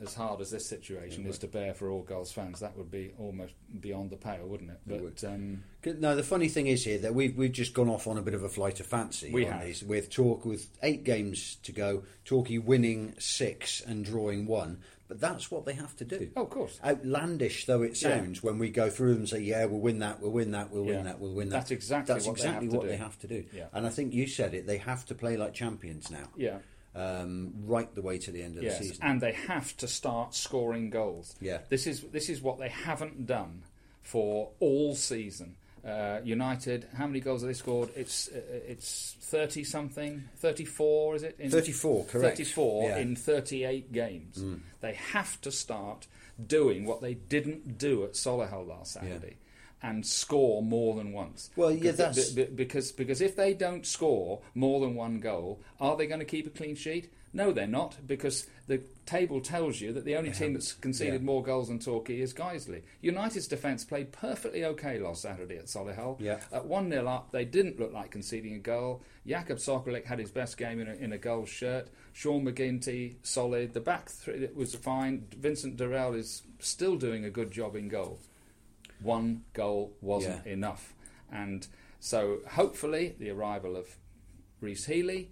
As 0.02 0.16
hard 0.16 0.42
as 0.42 0.50
this 0.50 0.66
situation 0.66 1.28
is 1.28 1.38
to 1.40 1.48
bear 1.48 1.74
for 1.76 1.90
all 1.92 2.02
Gulls 2.02 2.32
fans, 2.32 2.60
that 2.60 2.76
would 2.76 2.90
be 2.90 3.12
almost 3.20 3.54
beyond 3.80 4.10
the 4.10 4.18
pale, 4.18 4.48
wouldn't 4.48 4.72
it? 4.72 4.80
But 4.86 5.02
would. 5.02 5.24
um, 5.24 5.64
No, 6.00 6.16
the 6.16 6.24
funny 6.24 6.48
thing 6.50 6.66
is 6.68 6.84
here 6.84 6.98
that 7.00 7.14
we've 7.14 7.38
we've 7.38 7.52
just 7.52 7.74
gone 7.76 7.88
off 7.90 8.08
on 8.08 8.18
a 8.18 8.22
bit 8.24 8.34
of 8.34 8.44
a 8.44 8.50
flight 8.50 8.80
of 8.80 8.88
fancy. 8.88 9.32
We 9.32 9.46
have. 9.46 9.64
these, 9.64 9.84
with 9.84 10.10
talk 10.10 10.44
with 10.44 10.70
eight 10.82 11.04
games 11.04 11.58
to 11.64 11.72
go, 11.72 12.04
Torquay 12.26 12.58
winning 12.58 13.14
six 13.20 13.80
and 13.82 14.04
drawing 14.04 14.48
one. 14.48 14.80
But 15.08 15.20
that's 15.22 15.52
what 15.52 15.66
they 15.66 15.74
have 15.74 15.96
to 15.98 16.04
do. 16.04 16.32
Oh, 16.36 16.42
of 16.46 16.50
course. 16.50 16.80
Outlandish 16.84 17.66
though 17.68 17.84
it 17.84 17.90
Yeah. 18.02 18.18
sounds 18.18 18.42
when 18.42 18.58
we 18.58 18.72
go 18.72 18.90
through 18.90 19.10
them 19.12 19.20
and 19.20 19.30
say, 19.30 19.40
"Yeah, 19.42 19.66
we'll 19.66 19.80
win 19.80 20.00
that, 20.00 20.20
we'll 20.20 20.32
win 20.32 20.50
that, 20.52 20.72
we'll 20.72 20.84
Yeah. 20.86 20.96
win 20.96 21.06
that, 21.06 21.20
we'll 21.20 21.34
win 21.34 21.50
that." 21.50 21.58
That's 21.58 21.72
exactly 21.72 22.12
that's 22.12 22.26
what 22.26 22.38
they 22.38 22.42
exactly 22.42 22.66
have 22.66 22.72
to 22.72 22.78
what 22.78 22.84
do. 22.86 22.90
they 22.90 22.98
have 22.98 23.20
to 23.20 23.28
do. 23.28 23.46
Yeah. 23.56 23.68
And 23.72 23.86
I 23.86 23.90
think 23.90 24.16
you 24.16 24.26
said 24.26 24.56
it. 24.56 24.66
They 24.66 24.78
have 24.80 25.06
to 25.06 25.14
play 25.14 25.38
like 25.38 25.54
champions 25.54 26.10
now. 26.10 26.30
yeah, 26.36 26.58
Um, 26.96 27.54
right 27.66 27.94
the 27.94 28.02
way 28.02 28.18
to 28.20 28.32
the 28.32 28.42
end 28.42 28.58
of 28.58 28.64
yes, 28.64 28.78
the 28.80 28.86
season. 28.86 29.04
and 29.04 29.20
they 29.20 29.34
have 29.34 29.76
to 29.78 29.88
start 29.88 30.34
scoring 30.34 30.90
goals. 30.90 31.36
Yeah. 31.42 31.60
This 31.68 31.88
is 31.88 32.02
this 32.04 32.30
is 32.30 32.42
what 32.42 32.58
they 32.58 32.70
haven't 32.70 33.28
done 33.28 33.64
for 34.02 34.52
all 34.62 34.96
season. 34.96 35.56
Uh, 35.86 36.20
United, 36.24 36.88
how 36.98 37.06
many 37.06 37.20
goals 37.20 37.42
have 37.42 37.50
they 37.50 37.54
scored? 37.54 37.90
It's 37.96 38.30
uh, 38.30 38.40
it's 38.66 39.16
thirty 39.20 39.64
something, 39.64 40.24
thirty 40.38 40.64
four, 40.66 41.16
is 41.16 41.24
it? 41.24 41.36
In 41.38 41.52
34, 41.52 42.06
correct. 42.06 42.38
Thirty 42.38 42.50
four 42.50 42.90
Yeah. 42.90 42.98
Mm. 42.98 43.02
in 43.02 43.16
thirty 43.18 43.66
eight 43.66 43.92
games. 43.92 44.44
They 44.82 44.94
have 44.94 45.40
to 45.42 45.52
start 45.52 46.08
doing 46.48 46.86
what 46.86 47.02
they 47.02 47.14
didn't 47.14 47.78
do 47.78 48.04
at 48.04 48.14
Solihull 48.14 48.68
last 48.68 48.94
Saturday. 48.94 49.36
And 49.88 50.04
score 50.04 50.64
more 50.64 50.96
than 50.96 51.12
once. 51.14 51.52
Well, 51.56 51.70
yeah, 51.70 51.92
that's 51.92 52.32
because 52.32 52.92
because 52.92 53.22
if 53.22 53.36
they 53.36 53.54
don't 53.54 53.86
score 53.86 54.42
more 54.56 54.80
than 54.80 54.96
one 54.96 55.20
goal, 55.20 55.62
are 55.80 55.96
they 55.96 56.08
going 56.08 56.22
to 56.22 56.26
keep 56.26 56.48
a 56.48 56.50
clean 56.50 56.76
sheet? 56.76 57.14
No, 57.34 57.52
they're 57.52 57.68
not, 57.68 57.98
because 58.08 58.48
the 58.68 58.82
table 59.06 59.42
tells 59.42 59.82
you 59.82 59.92
that 59.92 60.06
the 60.06 60.16
only 60.16 60.32
team 60.32 60.54
that's 60.54 60.72
conceded 60.72 61.16
Yeah. 61.22 61.26
more 61.26 61.44
goals 61.44 61.68
than 61.68 61.80
Torquay 61.80 62.22
is 62.22 62.34
Guiseley. 62.34 62.82
United's 63.02 63.48
defence 63.48 63.84
played 63.84 64.14
perfectly 64.14 64.64
okay 64.64 65.00
last 65.00 65.22
Saturday 65.22 65.58
at 65.58 65.66
Solihull. 65.66 66.16
Yeah. 66.22 66.40
At 66.54 66.66
1 66.66 66.90
0 66.90 67.06
up, 67.08 67.32
they 67.34 67.44
didn't 67.44 67.78
look 67.78 67.92
like 67.92 68.10
conceding 68.12 68.56
a 68.56 68.60
goal. 68.60 69.04
Jakub 69.28 69.58
Sokolik 69.60 70.06
had 70.06 70.18
his 70.18 70.32
best 70.32 70.58
game 70.58 70.80
in 70.80 70.88
a, 70.88 70.94
in 70.94 71.12
a 71.12 71.18
goal 71.18 71.46
shirt. 71.46 71.90
Sean 72.14 72.46
McGinty, 72.46 73.16
solid. 73.22 73.74
The 73.74 73.82
back 73.82 74.10
three 74.10 74.48
was 74.56 74.74
fine. 74.74 75.28
Vincent 75.38 75.76
Dorel 75.78 76.16
is 76.18 76.42
still 76.60 76.96
doing 76.96 77.26
a 77.26 77.30
good 77.30 77.52
job 77.52 77.76
in 77.76 77.90
goal. 77.90 78.18
One 79.02 79.44
goal 79.54 79.94
wasn't 80.02 80.46
Yeah. 80.46 80.54
enough. 80.54 80.94
And 81.32 81.68
so 82.00 82.40
hopefully 82.52 83.16
the 83.20 83.30
arrival 83.30 83.76
of 83.76 83.98
Rhys 84.62 84.86
Healey, 84.86 85.30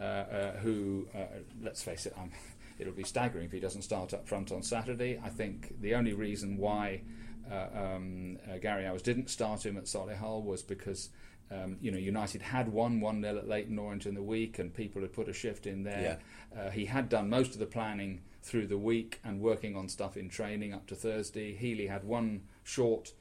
uh, 0.00 0.02
uh, 0.02 0.56
who, 0.58 1.08
uh, 1.14 1.26
let's 1.62 1.82
face 1.82 2.06
it, 2.06 2.14
um, 2.18 2.30
it'll 2.78 2.92
be 2.92 3.04
staggering 3.04 3.46
if 3.46 3.52
he 3.52 3.60
doesn't 3.60 3.82
start 3.82 4.12
up 4.12 4.26
front 4.28 4.52
on 4.52 4.62
Saturday. 4.62 5.20
I 5.24 5.28
think 5.30 5.80
the 5.80 5.94
only 5.94 6.12
reason 6.12 6.56
why 6.58 7.02
uh, 7.50 7.68
um, 7.74 8.38
uh, 8.50 8.58
Gary 8.58 8.84
Owers 8.84 9.02
didn't 9.02 9.30
start 9.30 9.64
him 9.64 9.76
at 9.76 9.84
Solihull 9.84 10.44
was 10.44 10.62
because. 10.62 11.10
Um, 11.48 11.76
you 11.80 11.92
know, 11.92 11.98
United 11.98 12.42
had 12.42 12.68
won 12.72 13.00
1 13.00 13.22
0 13.22 13.38
at 13.38 13.46
Leyton 13.46 13.78
Orient 13.78 14.04
in 14.04 14.16
the 14.16 14.22
week, 14.22 14.58
and 14.58 14.74
people 14.74 15.00
had 15.02 15.12
put 15.12 15.28
a 15.28 15.32
shift 15.32 15.64
in 15.64 15.84
there. 15.84 16.18
Uh, 16.58 16.70
he 16.70 16.86
had 16.86 17.08
done 17.08 17.30
most 17.30 17.52
of 17.52 17.60
the 17.60 17.66
planning 17.66 18.22
through 18.42 18.66
the 18.66 18.76
week 18.76 19.20
and 19.22 19.40
working 19.40 19.76
on 19.76 19.88
stuff 19.88 20.16
in 20.16 20.28
training 20.28 20.74
up 20.74 20.88
to 20.88 20.96
Thursday. 20.96 21.54
Healey 21.54 21.86
had 21.86 22.02
one 22.02 22.48
short 22.66 23.12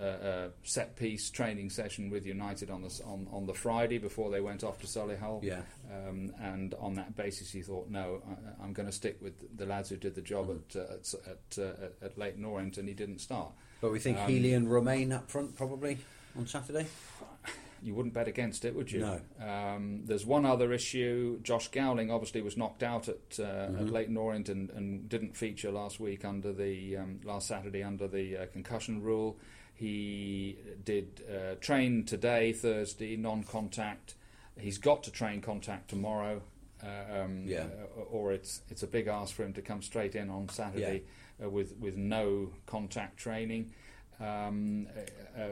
uh, 0.00 0.04
uh, 0.04 0.48
set 0.62 0.96
piece 0.96 1.30
training 1.30 1.70
session 1.70 2.10
with 2.10 2.26
United 2.26 2.70
on 2.70 2.82
the 2.82 3.02
on, 3.04 3.26
on 3.32 3.46
the 3.46 3.54
Friday 3.54 3.98
before 3.98 4.30
they 4.30 4.40
went 4.40 4.62
off 4.62 4.78
to 4.80 4.86
Solihull. 4.86 5.42
Yeah. 5.42 5.62
Um, 5.90 6.32
and 6.40 6.74
on 6.78 6.94
that 6.94 7.16
basis, 7.16 7.50
he 7.50 7.62
thought, 7.62 7.88
no, 7.88 8.20
I, 8.28 8.64
I'm 8.64 8.72
going 8.72 8.86
to 8.86 8.92
stick 8.92 9.16
with 9.22 9.56
the 9.56 9.66
lads 9.66 9.88
who 9.90 9.96
did 9.96 10.14
the 10.14 10.20
job 10.20 10.50
at 10.50 10.76
uh, 10.76 10.94
at, 10.94 11.14
at, 11.26 11.58
uh, 11.58 11.84
at 11.84 12.10
at 12.10 12.18
Leyton 12.18 12.44
Orient, 12.44 12.78
and 12.78 12.88
he 12.88 12.94
didn't 12.94 13.20
start. 13.20 13.50
But 13.80 13.92
we 13.92 14.00
think 14.00 14.18
Um, 14.18 14.28
Healey 14.28 14.54
and 14.54 14.70
Romain 14.70 15.12
up 15.12 15.30
front 15.30 15.56
probably 15.56 15.98
on 16.36 16.46
Saturday. 16.46 16.86
You 17.82 17.94
wouldn't 17.94 18.14
bet 18.14 18.28
against 18.28 18.64
it, 18.64 18.74
would 18.74 18.90
you? 18.90 19.00
No. 19.00 19.20
Um, 19.40 20.02
there's 20.04 20.26
one 20.26 20.44
other 20.44 20.72
issue. 20.72 21.40
Josh 21.42 21.68
Gowling 21.68 22.10
obviously 22.10 22.42
was 22.42 22.56
knocked 22.56 22.82
out 22.82 23.08
at, 23.08 23.38
uh, 23.38 23.42
Mm-hmm. 23.68 23.78
at 23.86 23.90
Leyton 23.92 24.16
Orient 24.16 24.48
and, 24.48 24.70
and 24.70 25.08
didn't 25.08 25.36
feature 25.36 25.70
last 25.70 26.00
week 26.00 26.24
under 26.24 26.52
the 26.52 26.96
um, 26.96 27.20
last 27.24 27.46
Saturday 27.48 27.82
under 27.82 28.08
the 28.08 28.36
uh, 28.36 28.46
concussion 28.46 29.02
rule. 29.02 29.38
He 29.74 30.58
did 30.84 31.22
uh, 31.30 31.54
train 31.60 32.04
today, 32.04 32.52
Thursday, 32.52 33.16
non-contact. 33.16 34.14
He's 34.58 34.78
got 34.78 35.04
to 35.04 35.12
train 35.12 35.40
contact 35.40 35.88
tomorrow. 35.90 36.42
Uh, 36.82 37.22
um, 37.22 37.44
Yeah. 37.46 37.66
uh, 37.96 38.00
or 38.10 38.32
it's 38.32 38.62
it's 38.70 38.82
a 38.82 38.86
big 38.88 39.06
ask 39.06 39.34
for 39.34 39.44
him 39.44 39.52
to 39.54 39.62
come 39.62 39.82
straight 39.82 40.14
in 40.16 40.30
on 40.30 40.48
Saturday 40.48 41.04
uh, 41.42 41.48
with 41.48 41.76
with 41.78 41.96
no 41.96 42.50
contact 42.66 43.18
training. 43.18 43.72
Um, 44.20 44.88
uh, 45.36 45.40
uh, 45.40 45.48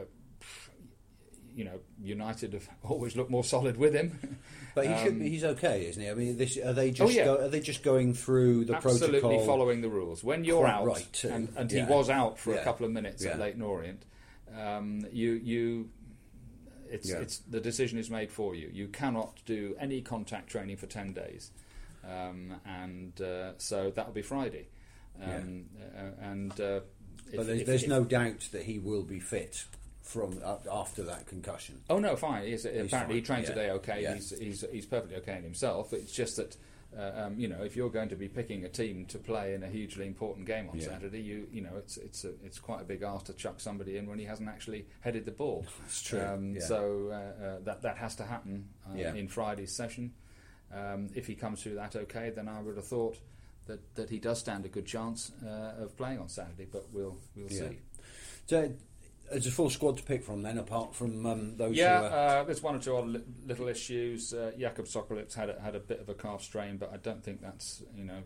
you 1.57 1.64
know, 1.64 1.81
United 2.01 2.53
have 2.53 2.69
always 2.85 3.16
looked 3.16 3.31
more 3.31 3.42
solid 3.45 3.77
with 3.77 3.95
him. 3.95 4.38
But 4.77 4.88
he 4.88 4.95
should 4.99 5.12
Um, 5.14 5.19
be, 5.21 5.31
he's 5.31 5.42
okay, 5.42 5.87
isn't 5.88 6.03
he? 6.03 6.11
I 6.11 6.12
mean, 6.12 6.37
this, 6.37 6.59
are 6.59 6.75
they 6.75 6.90
just 6.90 7.11
Oh, 7.11 7.16
yeah. 7.16 7.25
go, 7.25 7.38
are 7.42 7.49
they 7.49 7.61
just 7.61 7.83
going 7.83 8.12
through 8.12 8.66
the 8.66 8.75
Absolutely 8.77 9.21
protocol? 9.21 9.47
following 9.47 9.81
the 9.81 9.88
rules. 9.88 10.23
When 10.23 10.45
you're 10.45 10.66
out, 10.66 10.85
right, 10.85 11.25
and, 11.25 11.49
and 11.57 11.73
Yeah. 11.73 11.87
he 11.87 11.90
was 11.90 12.11
out 12.11 12.38
for 12.38 12.53
Yeah. 12.53 12.61
a 12.61 12.64
couple 12.64 12.85
of 12.85 12.92
minutes 12.92 13.25
at 13.25 13.38
Yeah. 13.38 13.42
Leyton 13.42 13.62
Orient, 13.62 14.05
um, 14.55 15.07
you 15.11 15.33
you. 15.33 15.88
It's, 16.90 17.09
Yeah. 17.09 17.21
it's 17.21 17.38
the 17.38 17.59
decision 17.59 17.99
is 17.99 18.11
made 18.11 18.31
for 18.31 18.55
you. 18.55 18.69
You 18.71 18.88
cannot 18.88 19.40
do 19.47 19.75
any 19.81 20.03
contact 20.03 20.51
training 20.51 20.77
for 20.77 20.87
ten 20.87 21.14
days, 21.14 21.51
um, 22.05 22.61
and 22.66 23.19
uh, 23.19 23.53
so 23.57 23.90
that'll 23.97 24.12
be 24.12 24.21
Friday. 24.21 24.69
Um, 25.23 25.64
uh, 25.97 26.23
and 26.23 26.53
uh, 26.61 26.81
if- 27.33 27.37
But 27.37 27.47
there's, 27.47 27.61
if- 27.62 27.66
there's 27.66 27.83
if- 27.85 27.88
no 27.88 28.05
doubt 28.05 28.51
that 28.53 28.64
he 28.64 28.79
will 28.79 29.05
be 29.05 29.21
fit 29.21 29.64
from 30.07 30.38
uh, 30.45 30.57
after 30.73 31.03
that 31.03 31.27
concussion. 31.27 31.81
Oh 31.90 31.99
no, 31.99 32.14
fine. 32.14 32.47
He's, 32.47 32.64
apparently, 32.64 33.16
he 33.16 33.23
trained 33.23 33.42
yeah. 33.42 33.49
today. 33.55 33.71
Okay, 33.73 34.03
Yeah. 34.03 34.14
he's, 34.14 34.31
he's 34.38 34.64
he's 34.71 34.87
perfectly 34.87 35.16
okay 35.16 35.37
in 35.37 35.42
himself. 35.42 35.92
It's 35.92 36.12
just 36.12 36.37
that 36.37 36.57
uh, 36.97 37.25
um, 37.27 37.38
you 37.40 37.49
know 37.49 37.62
if 37.64 37.75
you're 37.75 37.90
going 37.90 38.09
to 38.11 38.14
be 38.16 38.29
picking 38.29 38.64
a 38.64 38.69
team 38.69 39.05
to 39.07 39.19
play 39.19 39.55
in 39.55 39.64
a 39.64 39.69
hugely 39.69 40.07
important 40.07 40.47
game 40.47 40.69
on 40.71 40.79
Yeah. 40.79 40.87
Saturday, 40.87 41.21
you 41.21 41.49
you 41.51 41.61
know 41.61 41.73
it's 41.77 41.97
it's 41.97 42.25
a, 42.25 42.31
it's 42.45 42.61
quite 42.61 42.81
a 42.81 42.85
big 42.85 43.03
ask 43.03 43.27
to 43.27 43.33
chuck 43.33 43.59
somebody 43.59 43.97
in 43.97 44.09
when 44.09 44.21
he 44.21 44.25
hasn't 44.25 44.49
actually 44.49 44.87
headed 45.01 45.25
the 45.25 45.33
ball. 45.33 45.66
That's 45.81 46.03
true, 46.03 46.21
Um, 46.21 46.55
yeah. 46.55 46.61
So 46.62 47.09
uh, 47.11 47.45
uh, 47.45 47.59
that 47.64 47.83
that 47.83 47.99
has 47.99 48.14
to 48.16 48.25
happen 48.25 48.69
uh, 48.88 48.97
Yeah. 48.97 49.12
in 49.14 49.27
Friday's 49.27 49.75
session. 49.75 50.12
Um, 50.73 51.09
if 51.16 51.27
he 51.27 51.35
comes 51.35 51.62
through 51.62 51.75
that 51.77 51.97
okay, 51.97 52.31
then 52.31 52.49
I 52.49 52.62
would 52.62 52.77
have 52.77 52.87
thought. 52.87 53.19
That, 53.66 53.97
that 53.97 54.11
he 54.11 54.21
does 54.21 54.38
stand 54.38 54.64
a 54.64 54.69
good 54.69 54.87
chance 54.87 55.33
uh, 55.45 55.83
of 55.83 55.97
playing 55.97 56.21
on 56.21 56.29
Saturday, 56.29 56.69
but 56.71 56.87
we'll 56.92 57.16
we'll 57.35 57.49
see. 57.49 57.81
So 58.47 58.71
there's 59.30 59.46
a 59.46 59.50
full 59.50 59.70
squad 59.70 59.96
to 59.98 60.02
pick 60.02 60.22
from 60.24 60.42
then, 60.42 60.58
apart 60.58 60.94
from 60.94 61.24
um, 61.26 61.56
those 61.56 61.76
Yeah, 61.76 61.98
who 62.00 62.04
are... 62.06 62.38
uh, 62.40 62.44
there's 62.44 62.62
one 62.62 62.74
or 62.76 62.78
two 62.78 62.96
other 62.96 63.06
li- 63.06 63.24
little 63.46 63.68
issues. 63.68 64.32
Uh, 64.34 64.52
Jakub 64.58 64.86
Sokolik 64.88 65.32
had 65.34 65.50
a, 65.50 65.60
had 65.60 65.74
a 65.74 65.80
bit 65.80 66.00
of 66.00 66.08
a 66.08 66.14
calf 66.14 66.42
strain, 66.42 66.76
but 66.76 66.92
I 66.92 66.96
don't 66.98 67.22
think 67.24 67.40
that's 67.42 67.82
you 67.94 68.04
know 68.04 68.22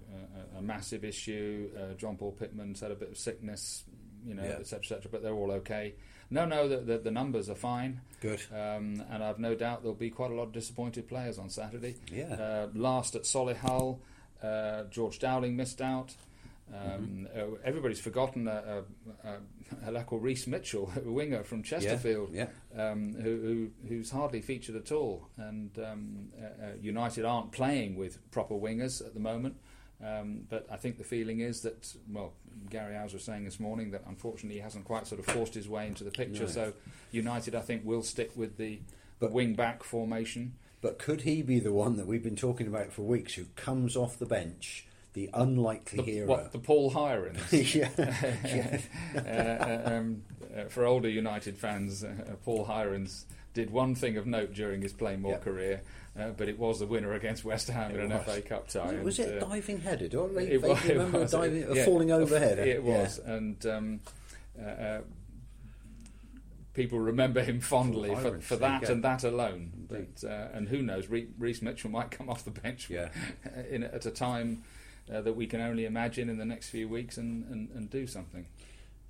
a, 0.54 0.58
a- 0.58 0.62
massive 0.62 1.04
issue. 1.04 1.70
Uh, 1.76 1.94
John 1.94 2.16
Paul 2.16 2.32
Pittman's 2.32 2.80
had 2.80 2.90
a 2.90 2.94
bit 2.94 3.10
of 3.10 3.18
sickness, 3.18 3.84
you 4.24 4.34
know, 4.34 4.42
Yeah. 4.42 4.50
etc. 4.60 4.78
etc. 4.98 5.08
but 5.10 5.22
they're 5.22 5.34
all 5.34 5.52
okay. 5.52 5.94
No, 6.32 6.44
no, 6.44 6.68
the, 6.68 6.76
the, 6.76 6.98
the 6.98 7.10
numbers 7.10 7.50
are 7.50 7.56
fine. 7.56 8.02
Good. 8.20 8.40
Um, 8.52 9.02
and 9.10 9.24
I've 9.24 9.40
no 9.40 9.56
doubt 9.56 9.82
there'll 9.82 9.96
be 9.96 10.10
quite 10.10 10.30
a 10.30 10.34
lot 10.34 10.44
of 10.44 10.52
disappointed 10.52 11.08
players 11.08 11.38
on 11.38 11.48
Saturday. 11.50 11.96
Yeah. 12.12 12.34
Uh, 12.34 12.68
last 12.74 13.16
at 13.16 13.22
Solihull, 13.22 13.98
uh, 14.40 14.84
George 14.90 15.18
Dowling 15.18 15.56
missed 15.56 15.80
out. 15.80 16.14
Um, 16.72 17.26
Mm-hmm. 17.34 17.54
uh, 17.54 17.56
everybody's 17.64 18.00
forgotten 18.00 18.46
uh, 18.48 18.82
uh, 19.24 19.30
a 19.84 19.90
lad 19.90 20.06
called 20.06 20.22
Reece 20.22 20.46
Mitchell, 20.46 20.92
a 21.04 21.10
winger 21.10 21.42
from 21.42 21.62
Chesterfield, 21.62 22.30
yeah. 22.32 22.46
Um, 22.76 23.14
who, 23.14 23.22
who, 23.40 23.70
who's 23.88 24.10
hardly 24.10 24.40
featured 24.40 24.76
at 24.76 24.92
all. 24.92 25.28
And 25.36 25.70
um, 25.78 26.28
uh, 26.40 26.76
United 26.80 27.24
aren't 27.24 27.52
playing 27.52 27.96
with 27.96 28.18
proper 28.30 28.54
wingers 28.54 29.04
at 29.04 29.14
the 29.14 29.20
moment. 29.20 29.56
Um, 30.02 30.42
but 30.48 30.66
I 30.70 30.76
think 30.76 30.96
the 30.96 31.04
feeling 31.04 31.40
is 31.40 31.60
that, 31.62 31.94
well, 32.10 32.32
Gary 32.70 32.94
Owers 32.94 33.12
was 33.12 33.22
saying 33.24 33.44
this 33.44 33.60
morning 33.60 33.90
that 33.90 34.02
unfortunately 34.08 34.54
he 34.56 34.62
hasn't 34.62 34.86
quite 34.86 35.06
sort 35.06 35.18
of 35.18 35.26
forced 35.26 35.52
his 35.54 35.68
way 35.68 35.86
into 35.86 36.04
the 36.04 36.10
picture. 36.10 36.44
No. 36.44 36.48
So 36.48 36.72
United, 37.12 37.54
I 37.54 37.60
think, 37.60 37.84
will 37.84 38.02
stick 38.02 38.30
with 38.34 38.56
the, 38.56 38.76
the 39.18 39.26
But- 39.26 39.32
wing 39.32 39.54
back 39.54 39.82
formation. 39.82 40.54
But 40.80 40.98
could 40.98 41.22
he 41.22 41.42
be 41.42 41.60
the 41.60 41.72
one 41.74 41.96
that 41.98 42.06
we've 42.06 42.22
been 42.22 42.36
talking 42.36 42.66
about 42.66 42.90
for 42.92 43.02
weeks 43.02 43.34
who 43.34 43.44
comes 43.56 43.94
off 43.94 44.18
the 44.18 44.24
bench, 44.24 44.86
the 45.12 45.30
unlikely 45.34 45.98
The, 45.98 46.02
hero? 46.10 46.26
what, 46.26 46.52
the 46.52 46.58
Paul 46.58 46.90
Hirons? 46.92 47.74
yeah, 47.74 48.80
yeah. 49.16 49.84
uh, 49.86 49.90
um, 49.92 50.22
uh, 50.56 50.64
for 50.68 50.84
older 50.84 51.08
United 51.08 51.56
fans, 51.58 52.04
uh, 52.04 52.14
Paul 52.44 52.66
Hirons 52.66 53.24
did 53.54 53.70
one 53.70 53.94
thing 53.94 54.16
of 54.16 54.26
note 54.26 54.52
during 54.54 54.82
his 54.82 54.92
Plainmoor 54.92 55.32
Yeah. 55.32 55.38
career, 55.38 55.82
uh, 56.18 56.28
but 56.30 56.48
it 56.48 56.58
was 56.58 56.78
the 56.78 56.86
winner 56.86 57.12
against 57.14 57.44
West 57.44 57.68
Ham 57.68 57.90
in 57.92 58.00
It 58.00 58.04
an 58.04 58.10
was. 58.10 58.22
FA 58.24 58.40
Cup 58.42 58.68
tie. 58.68 58.84
Was 58.84 58.92
it, 58.94 59.04
was 59.04 59.18
and, 59.18 59.28
it 59.30 59.42
uh, 59.42 59.46
diving 59.46 59.80
headed? 59.80 60.14
Or 60.14 60.28
I 60.38 60.42
it 60.42 60.62
was, 60.62 60.84
it 60.84 61.12
was, 61.12 61.30
diving, 61.32 61.64
a 61.64 61.74
yeah, 61.74 61.84
falling 61.84 62.10
overhead. 62.12 62.58
It 62.60 62.82
was, 62.82 63.18
and 63.18 63.66
um, 63.66 64.00
uh, 64.60 64.64
uh, 64.64 65.00
people 66.74 67.00
remember 67.00 67.42
him 67.42 67.60
fondly 67.60 68.14
for, 68.14 68.38
for 68.40 68.56
that 68.56 68.88
and 68.88 69.02
that 69.02 69.24
alone. 69.24 69.72
But, 69.88 70.24
uh, 70.28 70.48
and 70.52 70.68
who 70.68 70.82
knows, 70.82 71.08
Re- 71.08 71.28
Reece 71.38 71.62
Mitchell 71.62 71.90
might 71.98 72.10
come 72.12 72.30
off 72.30 72.44
the 72.44 72.52
bench 72.52 72.88
Yeah. 72.88 73.08
in, 73.68 73.82
at 73.82 74.06
a 74.06 74.10
time 74.10 74.62
uh, 75.12 75.20
that 75.20 75.34
we 75.34 75.46
can 75.46 75.60
only 75.60 75.84
imagine 75.84 76.28
in 76.28 76.38
the 76.38 76.44
next 76.44 76.70
few 76.70 76.88
weeks 76.88 77.16
and, 77.16 77.44
and, 77.50 77.70
and 77.70 77.90
do 77.90 78.06
something. 78.06 78.46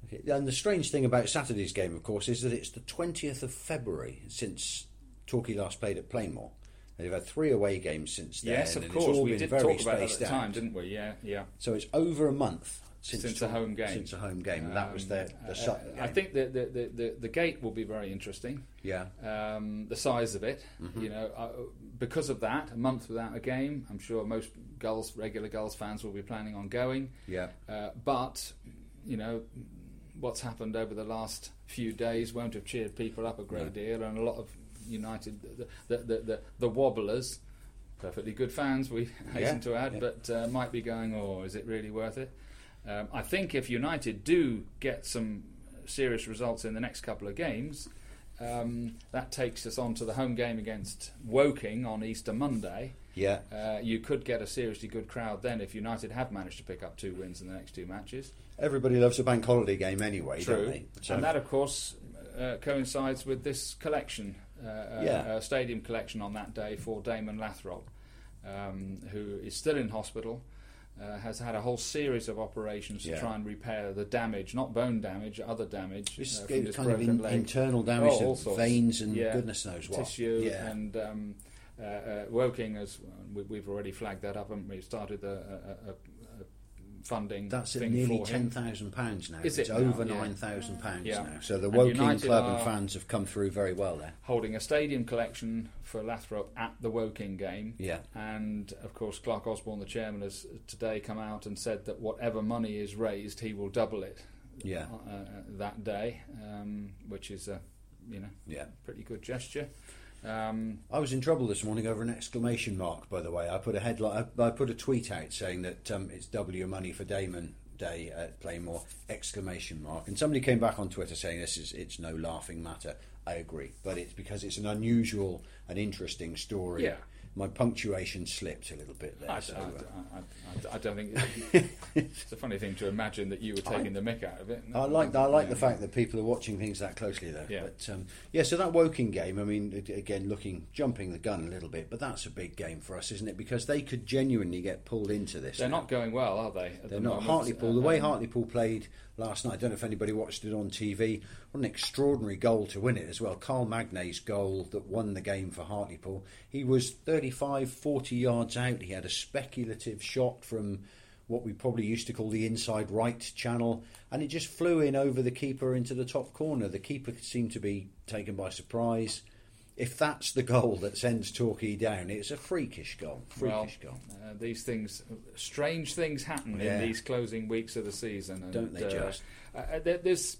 Okay, 0.07 0.31
And 0.31 0.47
the 0.47 0.53
strange 0.53 0.91
thing 0.91 1.05
about 1.05 1.29
Saturday's 1.29 1.73
game, 1.73 1.95
of 1.95 2.03
course, 2.03 2.29
is 2.29 2.43
that 2.43 2.53
it's 2.53 2.71
the 2.71 2.81
20th 2.81 3.43
of 3.43 3.53
February 3.53 4.23
since 4.29 4.87
Torquay 5.27 5.55
last 5.55 5.81
played 5.81 5.99
at 5.99 6.09
Plainmoor. 6.09 6.51
They've 6.97 7.13
had 7.13 7.25
three 7.25 7.51
away 7.51 7.79
games 7.79 8.15
since 8.15 8.43
then. 8.43 8.53
yes, 8.53 8.77
of 8.77 8.89
course, 8.91 9.07
it's 9.07 9.17
all 9.17 9.25
we 9.25 9.31
been 9.31 9.39
did 9.39 9.51
very 9.51 9.63
talk 9.63 9.81
about 9.81 10.01
that 10.01 10.13
at 10.13 10.19
the 10.19 10.27
out. 10.27 10.31
time, 10.31 10.53
didn't 10.53 10.75
we? 10.75 10.89
Yeah, 10.89 11.13
yeah. 11.23 11.45
So 11.59 11.73
it's 11.73 11.87
over 11.95 12.29
a 12.29 12.33
month 12.33 12.83
since, 13.03 13.23
Since 13.23 13.43
a 13.43 13.49
home 13.49 13.75
game. 13.75 13.89
Since 13.89 14.13
a 14.13 14.19
home 14.19 14.41
game, 14.43 14.67
and 14.67 14.77
that 14.77 14.93
was 14.93 15.05
Um, 15.05 15.09
their 15.09 15.29
the 15.47 15.53
uh, 15.53 15.55
Sutton 15.55 15.99
I 15.99 16.07
think 16.07 16.35
the, 16.35 16.45
the, 16.47 16.67
the, 16.67 16.91
the, 16.95 17.15
the 17.21 17.29
gate 17.29 17.63
will 17.63 17.71
be 17.71 17.85
very 17.85 18.13
interesting. 18.13 18.63
yeah, 18.83 19.07
um, 19.23 19.87
the 19.89 19.97
size 19.97 20.35
of 20.35 20.43
it. 20.45 20.63
Mm-hmm. 20.83 21.03
You 21.03 21.09
know, 21.09 21.31
uh, 21.37 21.49
because 21.99 22.29
of 22.29 22.41
that, 22.41 22.71
a 22.73 22.77
month 22.77 23.09
without 23.09 23.35
a 23.35 23.41
game, 23.41 23.87
I'm 23.91 23.99
sure 23.99 24.25
most 24.25 24.51
Gulls, 24.79 25.17
regular 25.17 25.49
Gulls 25.49 25.75
fans 25.75 26.05
will 26.05 26.13
be 26.13 26.23
planning 26.23 26.55
on 26.55 26.69
going. 26.69 27.11
yeah, 27.27 27.49
Uh, 27.69 27.91
but 28.05 28.53
you 29.07 29.17
know, 29.17 29.43
what's 30.19 30.41
happened 30.43 30.77
over 30.77 30.95
the 30.95 31.05
last 31.05 31.51
few 31.67 31.93
days 31.93 32.35
won't 32.35 32.53
have 32.53 32.65
cheered 32.67 32.95
people 32.97 33.27
up 33.27 33.39
a 33.39 33.45
great 33.45 33.73
deal, 33.73 34.03
and 34.03 34.19
a 34.19 34.23
lot 34.23 34.37
of 34.37 34.49
United, 34.87 35.41
the 35.43 35.67
the, 35.89 35.97
the, 36.05 36.19
the, 36.19 36.41
the 36.59 36.69
wobblers. 36.69 37.39
Perfectly 37.99 38.33
good 38.33 38.51
fans, 38.51 38.91
we 38.91 39.05
hasten 39.33 39.57
Yeah, 39.57 39.59
to 39.59 39.75
add, 39.75 39.93
yeah. 39.95 39.99
but 40.01 40.31
uh, 40.31 40.47
might 40.49 40.73
be 40.73 40.81
going, 40.83 41.15
"Oh, 41.15 41.43
is 41.43 41.55
it 41.55 41.67
really 41.67 41.91
worth 41.91 42.17
it?" 42.19 42.31
Um, 42.91 43.09
I 43.13 43.23
think 43.23 43.55
if 43.55 43.71
United 43.71 44.25
do 44.25 44.65
get 44.81 45.07
some 45.07 45.45
serious 45.87 46.27
results 46.27 46.65
in 46.65 46.75
the 46.75 46.81
next 46.81 47.03
couple 47.03 47.29
of 47.29 47.37
games, 47.37 47.89
um, 48.41 48.97
that 49.13 49.31
takes 49.31 49.65
us 49.67 49.79
on 49.79 49.95
to 49.95 50.05
the 50.05 50.15
home 50.15 50.35
game 50.35 50.59
against 50.59 51.13
Woking 51.25 51.87
on 51.87 52.03
Easter 52.03 52.33
Monday. 52.33 52.95
Yeah. 53.15 53.41
Uh, 53.53 53.79
you 53.83 53.99
could 54.01 54.25
get 54.25 54.41
a 54.43 54.47
seriously 54.47 54.89
good 54.89 55.09
crowd 55.09 55.43
then 55.43 55.61
if 55.61 55.75
United 55.75 56.11
have 56.13 56.33
managed 56.33 56.59
to 56.59 56.65
pick 56.65 56.83
up 56.83 56.97
two 56.97 57.13
wins 57.15 57.41
in 57.41 57.49
the 57.49 57.55
next 57.55 57.73
two 57.75 57.87
matches. 57.87 58.33
Everybody 58.59 58.97
loves 58.97 59.19
a 59.19 59.25
bank 59.25 59.45
holiday 59.45 59.77
game 59.77 60.03
anyway, 60.03 60.43
True. 60.43 60.57
don't 60.57 60.71
they? 60.71 60.85
So- 61.03 61.15
And 61.15 61.25
that, 61.25 61.37
of 61.37 61.47
course, 61.49 61.95
uh, 62.39 62.57
coincides 62.61 63.25
with 63.27 63.43
this 63.45 63.75
collection, 63.75 64.37
uh, 64.65 64.69
uh, 64.69 65.03
Yeah. 65.05 65.13
uh, 65.35 65.41
stadium 65.41 65.81
collection 65.81 66.21
on 66.23 66.33
that 66.35 66.55
day 66.55 66.77
for 66.77 67.03
Damon 67.03 67.39
Lathrope, 67.39 67.87
um, 68.45 68.99
who 69.13 69.39
is 69.45 69.55
still 69.55 69.77
in 69.77 69.89
hospital. 69.91 70.43
Uh, 71.01 71.17
has 71.19 71.39
had 71.39 71.55
a 71.55 71.61
whole 71.63 71.79
series 71.79 72.29
of 72.29 72.39
operations 72.39 73.05
to 73.05 73.19
try 73.19 73.35
and 73.35 73.47
repair 73.47 73.91
the 73.95 74.05
damage, 74.05 74.55
not 74.55 74.75
bone 74.75 75.01
damage, 75.01 75.41
other 75.41 75.65
damage. 75.65 76.15
This 76.17 76.41
uh, 76.41 76.43
is 76.43 76.47
from 76.51 76.65
this 76.65 76.77
kind 76.77 76.91
of 76.91 77.01
in, 77.01 77.25
internal 77.25 77.83
damage 77.83 78.13
Oh, 78.21 78.27
all 78.27 78.37
to 78.37 78.43
sorts. 78.43 78.59
veins 78.59 79.01
and 79.01 79.17
Yeah. 79.17 79.33
goodness 79.33 79.65
knows 79.65 79.89
what. 79.89 80.01
tissue 80.01 80.43
yeah. 80.45 80.67
and 80.71 80.95
um, 80.99 81.35
uh, 81.81 81.85
uh, 81.87 82.25
Woking, 82.29 82.77
as 82.77 82.99
we, 83.33 83.45
we've 83.45 83.67
already 83.71 83.93
flagged 83.93 84.21
that 84.21 84.37
up, 84.37 84.51
and 84.51 84.69
we've 84.69 84.85
started 84.85 85.25
a, 85.25 85.79
a 85.89 85.93
funding. 87.03 87.49
That's 87.49 87.75
at 87.77 87.91
nearly 87.91 88.19
for 88.19 88.27
ten 88.27 88.43
him. 88.43 88.51
thousand 88.51 88.93
pounds 88.93 89.31
now. 89.31 89.39
Is 89.43 89.59
it's 89.59 89.69
it 89.69 89.73
over? 89.73 90.05
Yeah. 90.05 90.15
nine 90.15 90.35
thousand 90.35 90.81
pounds 90.81 91.07
Yeah. 91.07 91.23
now. 91.23 91.39
So 91.41 91.59
the 91.59 91.71
Woking 91.71 91.97
United 91.97 92.27
club 92.27 92.45
and 92.57 92.65
fans 92.65 92.95
have 92.95 93.09
come 93.09 93.27
through 93.27 93.51
very 93.51 93.73
well 93.73 93.97
there. 93.97 94.13
holding 94.23 94.55
a 94.57 94.61
stadium 94.61 95.05
collection 95.05 95.69
for 95.83 96.03
Lathrope 96.03 96.51
at 96.57 96.75
the 96.81 96.91
Woking 96.91 97.37
game. 97.37 97.75
Yeah. 97.79 97.99
And 98.15 98.73
of 98.83 98.95
course, 98.95 99.19
Clarke 99.19 99.47
Osborne, 99.47 99.79
the 99.81 99.85
chairman, 99.87 100.23
has 100.23 100.47
today 100.67 101.01
come 101.01 101.19
out 101.19 101.47
and 101.47 101.59
said 101.59 101.87
that 101.87 102.01
whatever 102.01 102.43
money 102.43 102.77
is 102.79 102.95
raised, 102.95 103.41
he 103.41 103.53
will 103.55 103.69
double 103.69 104.03
it. 104.03 104.19
Yeah. 104.63 104.87
Uh, 105.07 105.11
uh, 105.11 105.25
that 105.59 105.83
day, 105.85 106.21
um, 106.43 106.93
which 107.09 107.31
is 107.31 107.49
a 107.49 107.61
you 108.11 108.21
know 108.21 108.31
Yeah. 108.47 108.67
pretty 108.85 109.03
good 109.03 109.23
gesture. 109.23 109.69
Um, 110.25 110.81
I 110.91 110.99
was 110.99 111.13
in 111.13 111.21
trouble 111.21 111.47
this 111.47 111.65
morning 111.65 111.87
over 111.87 112.03
an 112.03 112.11
exclamation 112.11 112.77
mark. 112.77 113.09
By 113.09 113.23
the 113.23 113.31
way, 113.31 113.49
I 113.49 113.59
put 113.59 113.75
a 113.75 113.81
headline. 113.81 114.27
I, 114.39 114.43
I 114.43 114.51
put 114.51 114.71
a 114.71 114.75
tweet 114.75 115.11
out 115.11 115.33
saying 115.33 115.63
that 115.63 115.91
um, 115.91 116.11
it's 116.13 116.27
double 116.27 116.55
your 116.55 116.69
money 116.69 116.93
for 116.93 117.05
Damon 117.05 117.55
Day 117.79 118.13
at 118.15 118.41
Plainmoor! 118.41 118.83
Exclamation 119.09 119.83
mark. 119.83 120.07
And 120.09 120.19
somebody 120.19 120.41
came 120.41 120.59
back 120.59 120.79
on 120.79 120.91
Twitter 120.91 121.15
saying 121.15 121.41
this 121.41 121.57
is 121.57 121.73
it's 121.73 121.99
no 121.99 122.15
laughing 122.15 122.63
matter. 122.63 122.97
I 123.27 123.35
agree, 123.35 123.73
but 123.83 123.97
it's 123.97 124.13
because 124.13 124.45
it's 124.45 124.59
an 124.59 124.67
unusual 124.67 125.43
and 125.69 125.79
interesting 125.79 126.37
story. 126.37 126.85
Yeah. 126.85 126.97
My 127.37 127.47
punctuation 127.47 128.27
slipped 128.27 128.73
a 128.73 128.77
little 128.77 128.95
bit 128.95 129.21
there. 129.21 129.31
I, 129.31 129.39
so, 129.41 129.55
I- 129.55 129.59
uh, 130.19 130.21
I- 130.73 130.75
I- 130.75 130.79
don't 130.79 130.97
think 130.97 131.15
it's 131.95 132.33
a 132.33 132.37
funny 132.37 132.59
thing 132.59 132.75
to 132.77 132.89
imagine 132.89 133.29
that 133.29 133.41
you 133.41 133.55
were 133.55 133.61
taking 133.61 133.93
the 133.93 134.01
mick 134.01 134.25
out 134.25 134.41
of 134.41 134.51
it. 134.51 134.65
I 134.75 134.85
like 134.87 135.15
I 135.15 135.27
like 135.27 135.49
the 135.49 135.55
fact 135.57 135.81
that 135.81 135.93
people 135.95 136.19
are 136.19 136.25
watching 136.25 136.59
things 136.59 136.81
that 136.81 136.97
closely, 136.97 137.31
though. 137.31 137.47
Yeah. 137.49 137.63
But 137.63 137.89
um, 137.95 138.07
yeah, 138.33 138.43
so 138.43 138.57
that 138.57 138.73
Woking 138.73 139.13
game. 139.13 139.39
I 139.39 139.45
mean, 139.45 139.85
again, 139.95 140.29
looking 140.29 140.67
jumping 140.73 141.13
the 141.13 141.19
gun 141.19 141.47
a 141.47 141.51
little 141.51 141.69
bit, 141.69 141.89
but 141.89 142.01
that's 142.01 142.27
a 142.27 142.31
big 142.31 142.57
game 142.57 142.81
for 142.81 142.97
us, 142.97 143.13
isn't 143.13 143.29
it? 143.29 143.37
Because 143.37 143.67
they 143.67 143.81
could 143.81 144.07
genuinely 144.07 144.61
get 144.61 144.85
pulled 144.85 145.11
into 145.13 145.39
this. 145.39 145.59
They're 145.59 145.69
now. 145.69 145.79
not 145.81 145.89
going 145.89 146.11
well, 146.13 146.37
are 146.39 146.51
they? 146.51 146.73
They're 146.83 146.99
the 146.99 147.01
not. 147.01 147.23
moment? 147.23 147.27
Hartlepool. 147.31 147.75
The 147.75 147.81
way 147.81 147.97
Um, 148.01 148.03
Hartlepool 148.11 148.47
played 148.47 148.89
last 149.21 149.45
night. 149.45 149.55
I 149.55 149.57
don't 149.59 149.71
know 149.71 149.77
if 149.77 149.85
anybody 149.85 150.13
watched 150.13 150.45
it 150.45 150.53
on 150.53 150.71
TV. 150.71 151.23
What 151.53 151.61
an 151.61 151.65
extraordinary 151.65 152.37
goal 152.37 152.67
to 152.69 152.81
win 152.81 152.97
it 152.97 153.09
as 153.09 153.21
well. 153.21 153.37
Carl 153.37 153.67
Magnay's 153.67 154.19
goal 154.19 154.67
that 154.73 154.87
won 154.87 155.15
the 155.15 155.21
game 155.21 155.51
for 155.51 155.63
Hartlepool. 155.63 156.25
He 156.49 156.65
was 156.65 156.91
35, 156.91 157.71
40 157.71 158.17
yards 158.17 158.57
out. 158.57 158.83
He 158.83 158.93
had 158.93 159.05
a 159.05 159.11
speculative 159.11 160.03
shot 160.03 160.45
from 160.45 160.81
what 161.29 161.45
we 161.45 161.53
probably 161.53 161.87
used 161.87 162.09
to 162.09 162.13
call 162.13 162.29
the 162.29 162.47
inside 162.47 162.91
right 162.91 163.21
channel, 163.37 163.85
and 164.11 164.21
it 164.21 164.27
just 164.27 164.49
flew 164.49 164.81
in 164.81 164.97
over 164.97 165.23
the 165.23 165.31
keeper 165.31 165.77
into 165.77 165.95
the 165.95 166.05
top 166.05 166.33
corner. 166.33 166.67
The 166.67 166.81
keeper 166.81 167.13
seemed 167.21 167.53
to 167.53 167.61
be 167.61 167.89
taken 168.07 168.35
by 168.35 168.51
surprise. 168.51 169.23
If 169.81 169.97
that's 169.97 170.33
the 170.33 170.43
goal 170.43 170.77
that 170.83 170.99
sends 170.99 171.33
Torquay 171.33 171.75
down, 171.77 172.11
it's 172.11 172.31
a 172.31 172.37
freakish 172.37 172.99
goal. 172.99 173.23
Well, 173.41 173.63
Freakish 173.65 173.79
goal. 173.81 173.99
uh, 174.23 174.35
these 174.39 174.63
things, 174.63 175.03
strange 175.37 175.95
things 175.95 176.23
happen 176.25 176.61
Yeah. 176.61 176.75
in 176.81 176.87
these 176.87 177.01
closing 177.01 177.49
weeks 177.49 177.77
of 177.77 177.87
the 177.87 177.93
season, 177.93 178.43
and, 178.43 178.53
Don't 178.53 178.75
they 178.75 178.85
uh, 178.85 178.91
just? 178.91 179.23
Uh, 179.55 179.79
there's, 179.83 180.37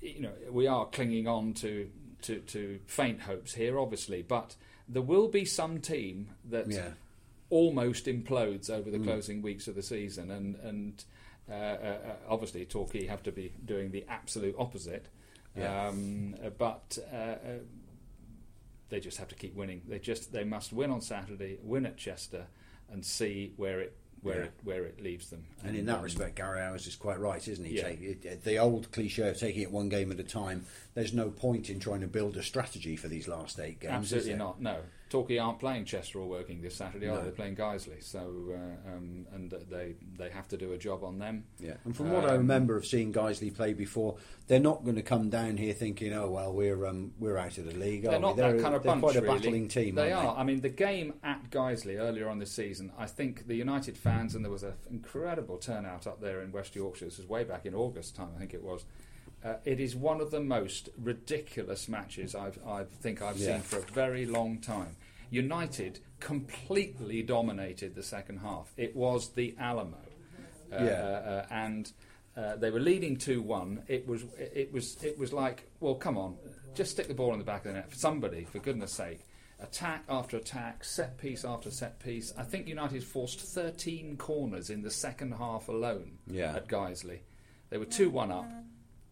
you 0.00 0.20
know, 0.22 0.32
we 0.50 0.66
are 0.66 0.86
clinging 0.86 1.28
on 1.28 1.54
to, 1.54 1.88
to 2.22 2.40
to 2.40 2.80
faint 2.86 3.20
hopes 3.20 3.54
here, 3.54 3.78
obviously, 3.78 4.22
but 4.22 4.56
there 4.88 5.00
will 5.02 5.28
be 5.28 5.44
some 5.44 5.80
team 5.80 6.30
that 6.50 6.68
Yeah. 6.68 6.90
almost 7.50 8.06
implodes 8.06 8.68
over 8.68 8.90
the 8.90 8.98
closing 8.98 9.42
weeks 9.42 9.68
of 9.68 9.76
the 9.76 9.82
season, 9.82 10.30
and 10.32 10.56
and 10.56 11.04
uh, 11.48 11.54
uh, 11.54 11.56
uh, 11.56 12.14
obviously 12.28 12.64
Torquay 12.64 13.06
have 13.06 13.22
to 13.22 13.30
be 13.32 13.52
doing 13.64 13.92
the 13.92 14.04
absolute 14.08 14.56
opposite. 14.58 15.06
Yeah. 15.56 15.86
Um, 15.88 16.34
uh, 16.44 16.48
but 16.50 16.98
uh, 17.12 17.16
uh, 17.16 17.36
they 18.92 19.00
just 19.00 19.16
have 19.16 19.28
to 19.28 19.34
keep 19.34 19.56
winning. 19.56 19.80
They 19.88 19.98
just 19.98 20.32
they 20.32 20.44
must 20.44 20.70
win 20.72 20.90
on 20.90 21.00
Saturday, 21.00 21.58
win 21.62 21.86
at 21.86 21.96
Chester, 21.96 22.46
and 22.92 23.02
see 23.04 23.54
where 23.56 23.80
it 23.80 23.96
where 24.20 24.36
Yeah. 24.40 24.44
it 24.44 24.52
where 24.64 24.84
it 24.84 25.00
leaves 25.02 25.30
them. 25.30 25.46
And 25.64 25.74
in 25.74 25.86
that 25.86 25.96
um, 25.96 26.02
respect, 26.04 26.36
Gary 26.36 26.60
Owers 26.60 26.86
is 26.86 26.94
quite 26.94 27.18
right, 27.18 27.46
isn't 27.48 27.64
he? 27.64 27.76
Yeah. 27.78 27.84
Take, 27.84 28.44
the 28.44 28.58
old 28.58 28.92
cliche 28.92 29.28
of 29.30 29.38
taking 29.38 29.62
it 29.62 29.72
one 29.72 29.88
game 29.88 30.12
at 30.12 30.20
a 30.20 30.24
time. 30.24 30.66
There's 30.94 31.14
no 31.14 31.30
point 31.30 31.70
in 31.70 31.80
trying 31.80 32.02
to 32.02 32.06
build 32.06 32.36
a 32.36 32.42
strategy 32.42 32.94
for 32.94 33.08
these 33.08 33.26
last 33.26 33.58
eight 33.58 33.80
games. 33.80 33.94
absolutely 33.94 34.34
not. 34.34 34.60
No, 34.60 34.76
Torquay 35.12 35.38
aren't 35.38 35.58
playing 35.60 35.84
Chester 35.84 36.18
or 36.18 36.26
Woking 36.26 36.60
this 36.62 36.74
Saturday. 36.74 37.06
Are 37.06 37.10
No. 37.10 37.16
they? 37.18 37.22
They're 37.24 37.32
playing 37.32 37.56
Guiseley, 37.56 38.02
so 38.02 38.20
uh, 38.50 38.90
um, 38.96 39.26
and 39.32 39.50
they 39.70 39.94
they 40.18 40.30
have 40.30 40.48
to 40.48 40.56
do 40.56 40.72
a 40.72 40.78
job 40.78 41.04
on 41.04 41.18
them. 41.18 41.44
Yeah, 41.60 41.74
and 41.84 41.96
from 41.96 42.10
what 42.10 42.24
I 42.24 42.30
Um, 42.30 42.38
remember 42.38 42.76
of 42.76 42.86
seeing 42.86 43.12
Guiseley 43.12 43.54
play 43.54 43.74
before, 43.74 44.16
they're 44.48 44.58
not 44.58 44.82
going 44.84 44.96
to 44.96 45.02
come 45.02 45.28
down 45.30 45.58
here 45.58 45.72
thinking, 45.74 46.12
"Oh 46.12 46.30
well, 46.30 46.52
we're 46.52 46.86
um, 46.86 47.12
we're 47.18 47.36
out 47.38 47.58
of 47.58 47.66
the 47.66 47.74
league." 47.74 48.02
They're 48.02 48.12
are 48.12 48.16
we? 48.16 48.22
not 48.22 48.36
they're, 48.36 48.52
that 48.54 48.62
kind 48.62 48.74
of 48.74 48.82
they're 48.82 48.92
bunch. 48.92 49.02
quite 49.02 49.16
a 49.16 49.20
really. 49.20 49.34
battling 49.38 49.68
team. 49.68 49.94
They 49.94 50.12
are. 50.12 50.34
I 50.36 50.42
mean, 50.42 50.62
the 50.62 50.68
game 50.70 51.14
at 51.22 51.50
Guiseley 51.50 51.98
earlier 52.00 52.28
on 52.28 52.38
this 52.38 52.50
season, 52.50 52.90
I 52.98 53.06
think 53.06 53.46
the 53.46 53.54
United 53.56 53.96
fans, 53.98 54.34
and 54.34 54.44
there 54.44 54.50
was 54.52 54.62
an 54.64 54.72
incredible 54.90 55.58
turnout 55.58 56.06
up 56.06 56.20
there 56.20 56.40
in 56.42 56.50
West 56.52 56.74
Yorkshire. 56.74 57.04
This 57.04 57.18
was 57.18 57.28
way 57.28 57.44
back 57.44 57.66
in 57.66 57.74
August 57.74 58.16
time, 58.16 58.30
I 58.34 58.38
think 58.38 58.54
it 58.54 58.62
was. 58.64 58.84
Uh, 59.44 59.54
it 59.64 59.80
is 59.80 59.96
one 59.96 60.20
of 60.20 60.30
the 60.30 60.38
most 60.40 60.88
ridiculous 60.96 61.88
matches 61.88 62.34
I've, 62.36 62.58
I 62.64 62.84
think 62.84 63.20
I've 63.20 63.36
Yeah. 63.38 63.54
seen 63.54 63.62
for 63.62 63.78
a 63.78 63.82
very 63.92 64.24
long 64.24 64.58
time. 64.58 64.94
United 65.32 65.98
completely 66.20 67.22
dominated 67.22 67.94
the 67.94 68.02
second 68.02 68.38
half. 68.38 68.70
It 68.76 68.94
was 68.94 69.30
the 69.30 69.54
Alamo, 69.58 69.96
uh, 70.70 70.76
Yeah. 70.76 70.82
uh, 70.82 71.46
and 71.50 71.90
uh, 72.36 72.56
they 72.56 72.70
were 72.70 72.80
leading 72.80 73.16
two 73.16 73.40
one. 73.42 73.82
It 73.88 74.06
was 74.06 74.24
it 74.38 74.70
was 74.72 75.02
it 75.02 75.18
was 75.18 75.32
like, 75.32 75.68
well, 75.80 75.94
come 75.94 76.18
on, 76.18 76.36
just 76.74 76.90
stick 76.92 77.08
the 77.08 77.14
ball 77.14 77.32
in 77.32 77.38
the 77.38 77.44
back 77.44 77.64
of 77.64 77.72
the 77.72 77.78
net 77.78 77.90
for 77.90 77.96
somebody, 77.96 78.44
for 78.44 78.58
goodness 78.58 78.92
sake. 78.92 79.26
Attack 79.58 80.04
after 80.08 80.36
attack, 80.36 80.84
set 80.84 81.16
piece 81.18 81.44
after 81.44 81.70
set 81.70 81.98
piece. 81.98 82.32
I 82.36 82.42
think 82.42 82.66
United 82.68 83.02
forced 83.04 83.40
13 83.40 84.16
corners 84.16 84.70
in 84.70 84.82
the 84.82 84.90
second 84.90 85.32
half 85.32 85.68
alone 85.68 86.18
Yeah. 86.26 86.56
at 86.56 86.66
Guiseley. 86.68 87.20
They 87.70 87.78
were 87.78 87.84
2 87.86 88.10
1 88.10 88.32
up, 88.32 88.50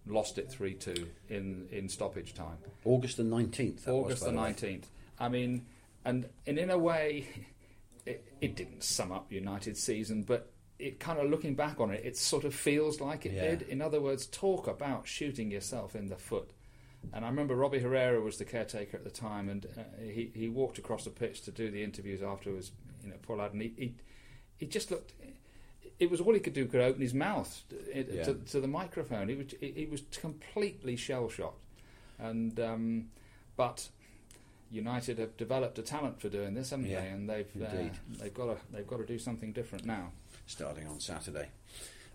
lost 0.07 0.37
it 0.39 0.51
3 0.51 0.75
2 0.75 1.09
in, 1.29 1.69
in 1.71 1.89
stoppage 1.89 2.35
time. 2.35 2.59
August 2.85 3.17
the 3.17 3.23
nineteenth. 3.25 3.87
August 3.89 4.25
the 4.25 4.33
19th. 4.33 4.85
I 5.21 5.29
mean, 5.29 5.67
and, 6.05 6.29
and 6.47 6.59
in 6.59 6.71
a 6.71 6.79
way, 6.79 7.27
it, 8.07 8.25
it 8.41 8.57
didn't 8.57 8.83
sum 8.83 9.13
up 9.13 9.31
United 9.33 9.77
season, 9.77 10.23
but 10.23 10.51
it 10.79 10.99
kind 10.99 11.19
of 11.19 11.29
looking 11.31 11.55
back 11.55 11.79
on 11.81 11.91
it, 11.91 12.01
it 12.05 12.17
sort 12.17 12.45
of 12.45 12.55
feels 12.55 13.01
like 13.01 13.27
it 13.27 13.33
Yeah. 13.33 13.51
did. 13.51 13.63
In 13.63 13.83
other 13.83 14.01
words, 14.01 14.27
talk 14.27 14.67
about 14.67 15.07
shooting 15.07 15.51
yourself 15.51 15.95
in 15.95 16.09
the 16.09 16.17
foot. 16.17 16.51
And 17.13 17.25
I 17.25 17.29
remember 17.29 17.55
Robbie 17.57 17.79
Herrera 17.81 18.21
was 18.21 18.37
the 18.39 18.45
caretaker 18.45 18.97
at 18.97 19.05
the 19.05 19.11
time, 19.11 19.49
and 19.49 19.65
uh, 19.67 19.83
he 20.03 20.31
he 20.35 20.49
walked 20.51 20.77
across 20.77 21.05
the 21.05 21.11
pitch 21.11 21.41
to 21.43 21.51
do 21.51 21.71
the 21.71 21.83
interviews 21.83 22.23
afterwards. 22.23 22.73
You 23.03 23.09
know, 23.11 23.17
Paul 23.23 23.39
Adden. 23.39 23.61
He, 23.63 23.73
he 23.77 23.95
he 24.59 24.67
just 24.67 24.91
looked. 24.91 25.15
It 25.99 26.11
was 26.11 26.21
all 26.21 26.35
he 26.35 26.41
could 26.41 26.53
do. 26.53 26.67
Could 26.67 26.83
open 26.83 27.01
his 27.01 27.15
mouth 27.15 27.63
to, 27.71 28.07
Yeah. 28.15 28.25
to, 28.25 28.35
to 28.35 28.61
the 28.61 28.69
microphone. 28.69 29.29
He 29.31 29.35
was 29.35 29.47
he, 29.61 29.71
he 29.73 29.87
was 29.87 30.03
completely 30.13 30.95
shell 30.97 31.31
shocked, 31.31 31.65
and 32.19 32.61
um, 32.61 33.07
but 33.57 33.89
United 34.71 35.19
have 35.19 35.37
developed 35.37 35.79
a 35.79 35.83
talent 35.83 36.21
for 36.21 36.29
doing 36.29 36.55
this, 36.55 36.71
haven't 36.71 36.87
Yeah, 36.87 37.01
they? 37.03 37.09
And 37.09 37.29
they've 37.29 37.63
uh, 37.63 37.69
they've 38.21 38.35
got 38.35 38.47
to 38.47 38.57
they've 38.73 38.87
got 38.87 38.99
to 38.99 39.07
do 39.07 39.19
something 39.19 39.53
different 39.53 39.85
now. 39.85 40.13
starting 40.47 40.87
on 40.87 41.01
Saturday. 41.01 41.49